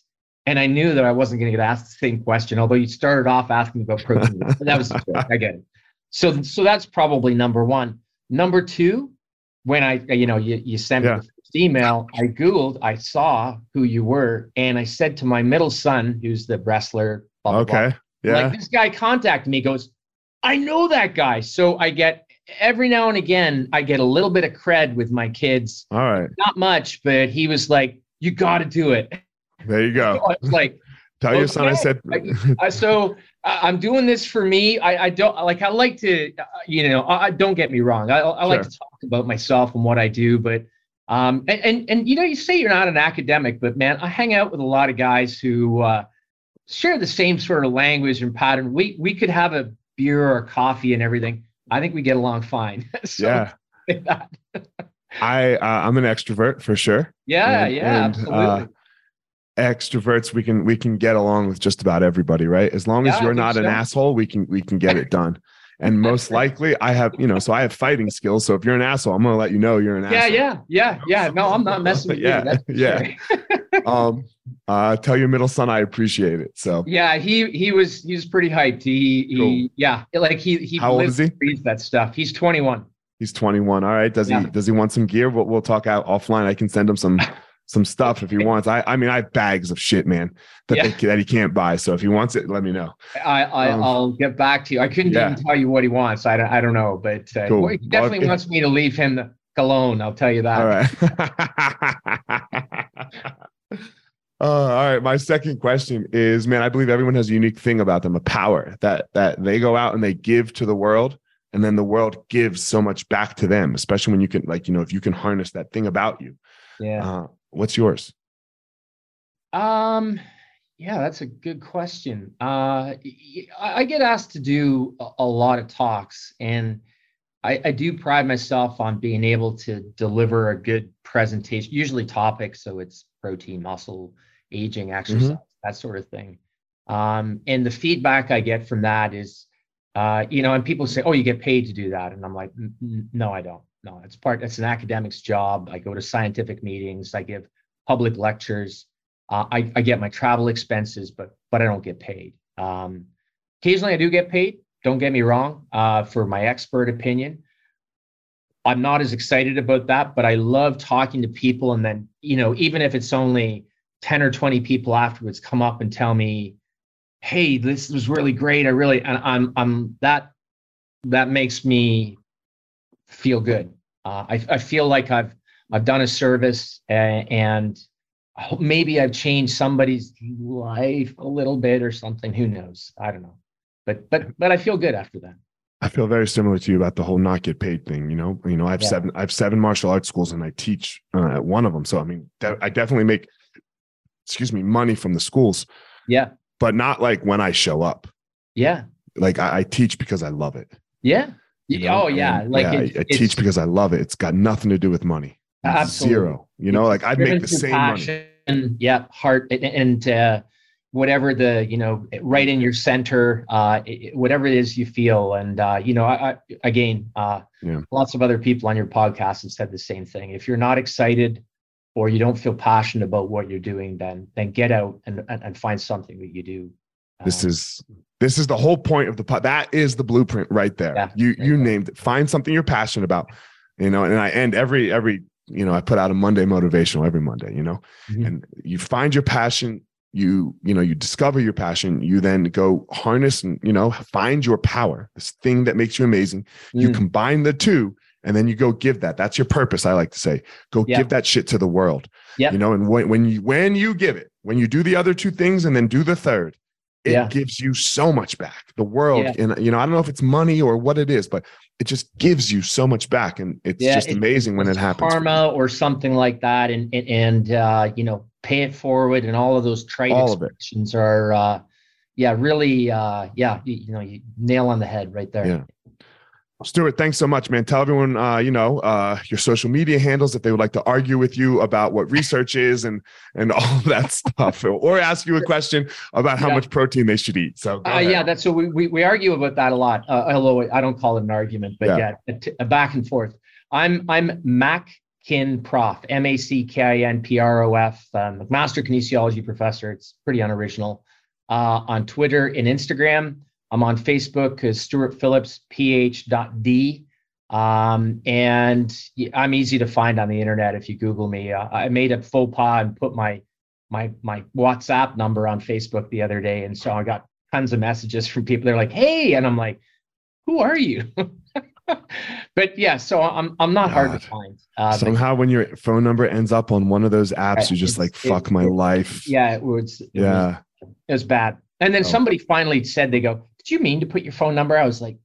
[0.46, 2.86] And I knew that I wasn't going to get asked the same question, although you
[2.86, 4.38] started off asking about protein.
[4.60, 5.26] that was a joke.
[5.30, 5.62] I get it.
[6.08, 8.00] So, so that's probably number one.
[8.30, 9.12] Number two,
[9.64, 11.18] when I, you know, you, you sent Yeah.
[11.18, 15.42] me the email, I Googled, I saw who you were, and I said to my
[15.42, 17.96] middle son, who's the wrestler, blah, blah, blah, Okay.
[18.22, 18.32] Yeah.
[18.32, 19.90] like this guy contacted me, goes,
[20.42, 21.40] I know that guy.
[21.40, 25.10] So I get every now and again, I get a little bit of cred with
[25.10, 25.86] my kids.
[25.90, 26.30] All right.
[26.38, 29.12] Not much, but he was like, You got to do it.
[29.66, 30.14] There you go.
[30.24, 30.78] So I was like,
[31.20, 32.00] Tell your son I said.
[32.60, 34.78] uh, so I- I'm doing this for me.
[34.78, 35.60] I, I don't like.
[35.60, 37.02] I like to, uh, you know.
[37.02, 38.10] I, I don't get me wrong.
[38.10, 40.64] I, I like to talk about myself and what I do, but
[41.08, 44.06] um, and, and and you know, you say you're not an academic, but man, I
[44.06, 46.04] hang out with a lot of guys who uh,
[46.68, 48.72] share the same sort of language and pattern.
[48.72, 51.44] We we could have a beer or coffee and everything.
[51.70, 52.88] I think we get along fine.
[53.04, 53.52] so, yeah.
[53.88, 54.26] yeah,
[55.20, 57.12] I uh, I'm an extrovert for sure.
[57.26, 58.44] yeah, And- yeah, and, absolutely.
[58.44, 58.66] uh,
[59.58, 62.72] Extroverts, we can we can get along with just about everybody, right?
[62.72, 65.38] As long as Yeah, you're not an asshole, we can we can get it done.
[65.80, 68.46] And most likely, I have you know, so I have fighting skills.
[68.46, 70.32] So if you're an asshole, I'm gonna let you know you're an yeah, asshole.
[70.34, 71.24] yeah, yeah, yeah.
[71.26, 71.30] Yeah.
[71.34, 72.58] No, I'm not messing with Yeah, you.
[72.66, 73.14] For yeah.
[73.86, 74.24] Um,
[74.68, 76.52] uh, tell your middle son I appreciate it.
[76.54, 78.82] So Yeah, he he was he was pretty hyped.
[78.82, 79.68] He he Cool.
[79.76, 81.30] yeah, like he he How old is he?
[81.30, 82.14] breathes that stuff.
[82.14, 82.84] He's 21.
[83.18, 83.84] he's 21.
[83.84, 84.12] All right.
[84.12, 84.40] Does Yeah.
[84.40, 85.28] he does he want some gear?
[85.30, 86.44] We'll, we'll talk out offline.
[86.46, 87.20] I can send him some
[87.66, 88.66] some stuff if he wants.
[88.66, 90.30] I I mean I have bags of shit, man,
[90.68, 90.88] that Yeah.
[90.88, 91.76] they, that he can't buy.
[91.76, 92.92] So if he wants it, let me know.
[93.24, 94.80] I, I Um, I'll get back to you.
[94.80, 95.30] I couldn't yeah.
[95.32, 96.26] even tell you what he wants.
[96.26, 97.68] I don't I don't know, but uh, Cool.
[97.68, 100.00] he definitely Well, wants me to leave him the alone.
[100.00, 100.60] I'll tell you that.
[100.60, 100.88] All right.
[104.40, 105.02] Uh, all right.
[105.02, 108.20] My second question is, man, I believe everyone has a unique thing about them, a
[108.20, 111.18] power that that they go out and they give to the world,
[111.52, 113.74] and then the world gives so much back to them.
[113.74, 116.36] Especially when you can, like, you know, if you can harness that thing about you.
[116.78, 117.06] Yeah.
[117.06, 118.14] Uh, what's yours?
[119.52, 120.18] Um,
[120.78, 122.32] yeah, that's a good question.
[122.40, 126.80] Uh, I I get asked to do a, a lot of talks, and
[127.44, 132.62] I, I do pride myself on being able to deliver a good presentation, usually topics.
[132.62, 134.14] So it's protein, muscle,
[134.52, 136.38] aging, exercise, that sort of thing.
[136.86, 139.46] Um, and the feedback I get from that is,
[139.94, 142.34] uh, you know, and people say, "Oh, you get paid to do that," and I'm
[142.34, 143.62] like, "N- n- "No, I don't.
[143.84, 144.42] No, it's part.
[144.42, 145.68] It's an academic's job.
[145.70, 147.14] I go to scientific meetings.
[147.14, 147.48] I give
[147.86, 148.86] public lectures."
[149.28, 152.34] Uh, I, I get my travel expenses, but but I don't get paid.
[152.58, 153.06] Um,
[153.62, 154.58] occasionally, I do get paid.
[154.82, 157.42] Don't get me wrong uh, for my expert opinion,
[158.64, 161.72] I'm not as excited about that, but I love talking to people.
[161.72, 163.66] And then, you know, even if it's only
[164.02, 166.56] 10 or 20 people afterwards come up and tell me,
[167.20, 168.66] hey, this was really great.
[168.66, 170.32] I really, and I'm, I'm that,
[171.04, 172.18] that makes me
[173.08, 173.72] feel good.
[174.04, 175.34] Uh, I, I feel like I've,
[175.72, 177.78] I've done a service and, and
[178.58, 182.32] maybe I've changed somebody's life a little bit or something.
[182.32, 182.92] Who knows?
[182.98, 183.36] I don't know.
[183.86, 185.34] But, but, but I feel good after that.
[185.82, 188.10] I feel very similar to you about the whole not get paid thing.
[188.10, 188.88] You know, you know, I have yeah.
[188.88, 191.84] seven, I have seven martial arts schools, and I teach uh, at one of them.
[191.86, 193.28] So I mean, de- I definitely make,
[194.30, 195.66] excuse me, money from the schools.
[196.08, 198.06] Yeah, but not like when I show up.
[198.54, 198.84] Yeah,
[199.16, 200.70] like I, I teach because I love it.
[201.02, 201.30] Yeah.
[201.68, 202.02] You know?
[202.04, 204.00] Oh yeah, I mean, like yeah, it, I, I teach because I love it.
[204.00, 205.38] It's got nothing to do with money.
[205.64, 206.14] Absolutely.
[206.14, 206.48] Zero.
[206.58, 208.76] You know, like I'd make the same passion, money.
[208.80, 210.42] Yeah, heart and, and uh,
[210.92, 213.80] whatever the you know right in your center uh
[214.12, 217.80] whatever it is you feel and uh you know i, I again uh yeah.
[217.92, 220.78] lots of other people on your podcast have said the same thing if you're not
[220.78, 221.44] excited
[222.00, 225.42] or you don't feel passionate about what you're doing then then get out and and,
[225.42, 226.70] and find something that you do.
[227.24, 227.84] This um, is
[228.20, 230.94] this is the whole point of the pod that is the blueprint right there.
[230.94, 231.98] Yeah, you you named it.
[231.98, 233.30] Find something you're passionate about
[233.80, 237.04] you know and i end every every you know i put out a monday motivational
[237.04, 237.80] every monday you know?
[238.08, 238.26] Mm-hmm.
[238.26, 239.80] and you find your passion
[240.12, 244.44] you you know you discover your passion you then go harness and you know find
[244.44, 246.44] your power this thing that makes you amazing.
[246.74, 246.82] Mm.
[246.82, 249.16] you combine the two and then you go give that.
[249.16, 250.42] That's your purpose i like to say.
[250.72, 252.08] Go give that shit to the world
[252.38, 254.96] yeah you know and when, when you when you give it when you do the
[254.96, 256.56] other two things and then do the third
[257.02, 257.28] it yeah.
[257.28, 258.74] gives you so much back.
[258.76, 259.32] The world yeah.
[259.38, 261.44] and you know i don't know if it's money or what it is but
[261.78, 265.10] it just gives you so much back and it's yeah, just amazing when it happens.
[265.10, 269.36] karma or something like that and and, and uh, you know pay it forward and
[269.36, 271.60] all of those trade all expressions are uh,
[272.16, 275.46] yeah really uh, yeah you, you, know you nail on the head right there.
[275.46, 275.62] Yeah
[276.62, 277.64] Stuart, thanks so much, man.
[277.64, 280.82] Tell everyone, uh, you know, uh, your social media handles if they would like to
[280.84, 283.00] argue with you about what research is and
[283.34, 286.54] and all that stuff, or ask you a question about how yeah.
[286.54, 287.58] much protein they should eat.
[287.58, 290.04] So, uh, yeah, that's so we, we, we argue about that a lot.
[290.08, 292.94] Uh, although I don't call it an argument, but yeah, yeah a, t- a back
[292.94, 293.34] and forth.
[293.72, 294.90] I'm I'm Mac
[295.24, 299.44] Kin Prof, M A C K I N P R O F, um, Master Kinesiology
[299.44, 299.92] Professor.
[299.92, 301.04] It's pretty unoriginal.
[301.48, 303.38] Uh, on Twitter and Instagram,
[303.70, 307.04] I'm on Facebook as Stuart Phillips, PH.D.
[307.50, 308.96] Um, and
[309.34, 311.52] I'm easy to find on the internet if you Google me.
[311.52, 313.42] Uh, I made a faux pas and put my
[313.90, 317.80] my my WhatsApp number on Facebook the other day, and so I got tons of
[317.80, 318.66] messages from people.
[318.66, 319.80] They're like, "Hey," and I'm like,
[320.46, 321.10] "Who are you?"
[322.54, 323.94] but yeah, so I'm I'm not God.
[323.94, 324.58] hard to find.
[324.76, 327.98] Uh, Somehow, when your phone number ends up on one of those apps, you're just
[327.98, 330.00] like, "Fuck it, my it, life." Yeah, it was.
[330.00, 331.58] It yeah, was, it was bad.
[331.80, 332.08] And then oh.
[332.08, 335.18] somebody finally said, "They go, you mean to put your phone number?" I was like,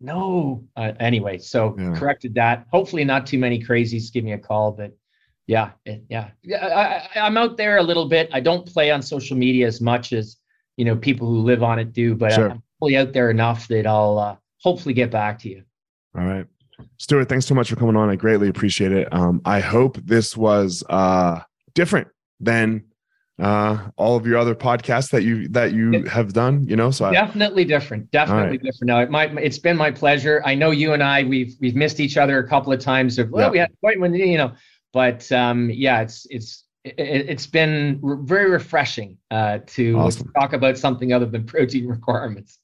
[0.00, 1.94] "No." Uh, anyway, so yeah.
[1.96, 2.66] corrected that.
[2.70, 4.96] Hopefully, not too many crazies give me a call, but
[5.46, 7.08] yeah, it, yeah, yeah.
[7.14, 8.28] I, I'm out there a little bit.
[8.32, 10.36] I don't play on social media as much as
[10.76, 12.50] you know people who live on it do, but sure.
[12.50, 15.62] I'm fully out there enough that I'll uh, hopefully get back to you.
[16.16, 16.46] All right.
[16.98, 18.08] Stuart, thanks so much for coming on.
[18.08, 19.12] I greatly appreciate it.
[19.12, 21.40] Um, I hope this was uh,
[21.74, 22.08] different
[22.40, 22.84] than
[23.38, 26.66] uh, all of your other podcasts that you that you have done.
[26.66, 28.10] You know, so definitely I, different.
[28.10, 28.62] Definitely right.
[28.62, 28.86] different.
[28.88, 29.36] No, it might.
[29.38, 30.42] It's been my pleasure.
[30.44, 33.18] I know you and I we've we've missed each other a couple of times.
[33.18, 33.50] Of well, yeah.
[33.50, 34.52] we had quite when you know,
[34.92, 40.32] but um, yeah, it's it's it, has been very refreshing uh, to awesome.
[40.38, 42.58] talk about something other than protein requirements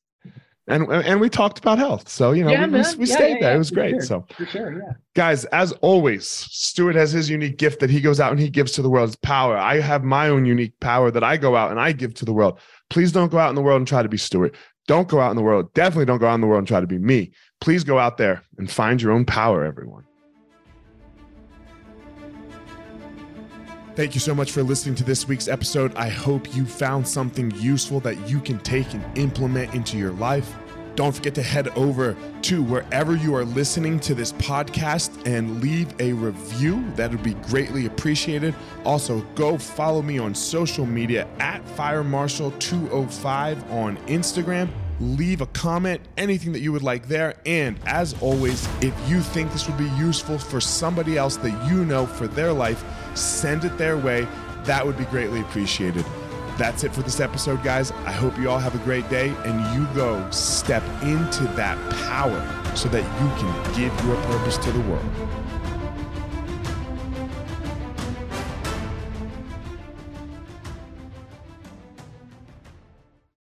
[0.67, 2.09] and and we talked about health.
[2.09, 3.55] So you know, yeah, we, we, we yeah, stayed yeah, there.
[3.55, 3.93] it was great.
[3.93, 4.03] Sure.
[4.03, 4.93] So for sure, yeah.
[5.15, 8.73] Guys, as always, Stuart has his unique gift that he goes out and he gives
[8.73, 9.09] to the world.
[9.09, 9.57] His power.
[9.57, 12.33] I have my own unique power that I go out and I give to the
[12.33, 12.59] world.
[12.89, 14.55] Please don't go out in the world and try to be Stuart.
[14.87, 15.73] Don't go out in the world.
[15.75, 17.33] Definitely don't go out in the world and try to be me.
[17.61, 20.05] Please go out there and find your own power, everyone.
[23.97, 25.95] Thank you so much for listening to this week's episode.
[25.95, 30.53] I hope you found something useful that you can take and implement into your life.
[30.97, 35.95] Don't forget to head over to wherever you are listening to this podcast and leave
[36.01, 36.85] a review.
[36.97, 38.57] That would be greatly appreciated.
[38.85, 44.69] Also, go follow me on social media at FireMarshal205 on Instagram
[45.01, 47.35] leave a comment, anything that you would like there.
[47.47, 51.85] And as always, if you think this would be useful for somebody else that you
[51.85, 52.85] know for their life,
[53.15, 54.27] send it their way.
[54.65, 56.05] That would be greatly appreciated.
[56.57, 57.91] That's it for this episode, guys.
[58.07, 62.41] I hope you all have a great day and you go step into that power
[62.77, 65.24] so that you can give your purpose to the world.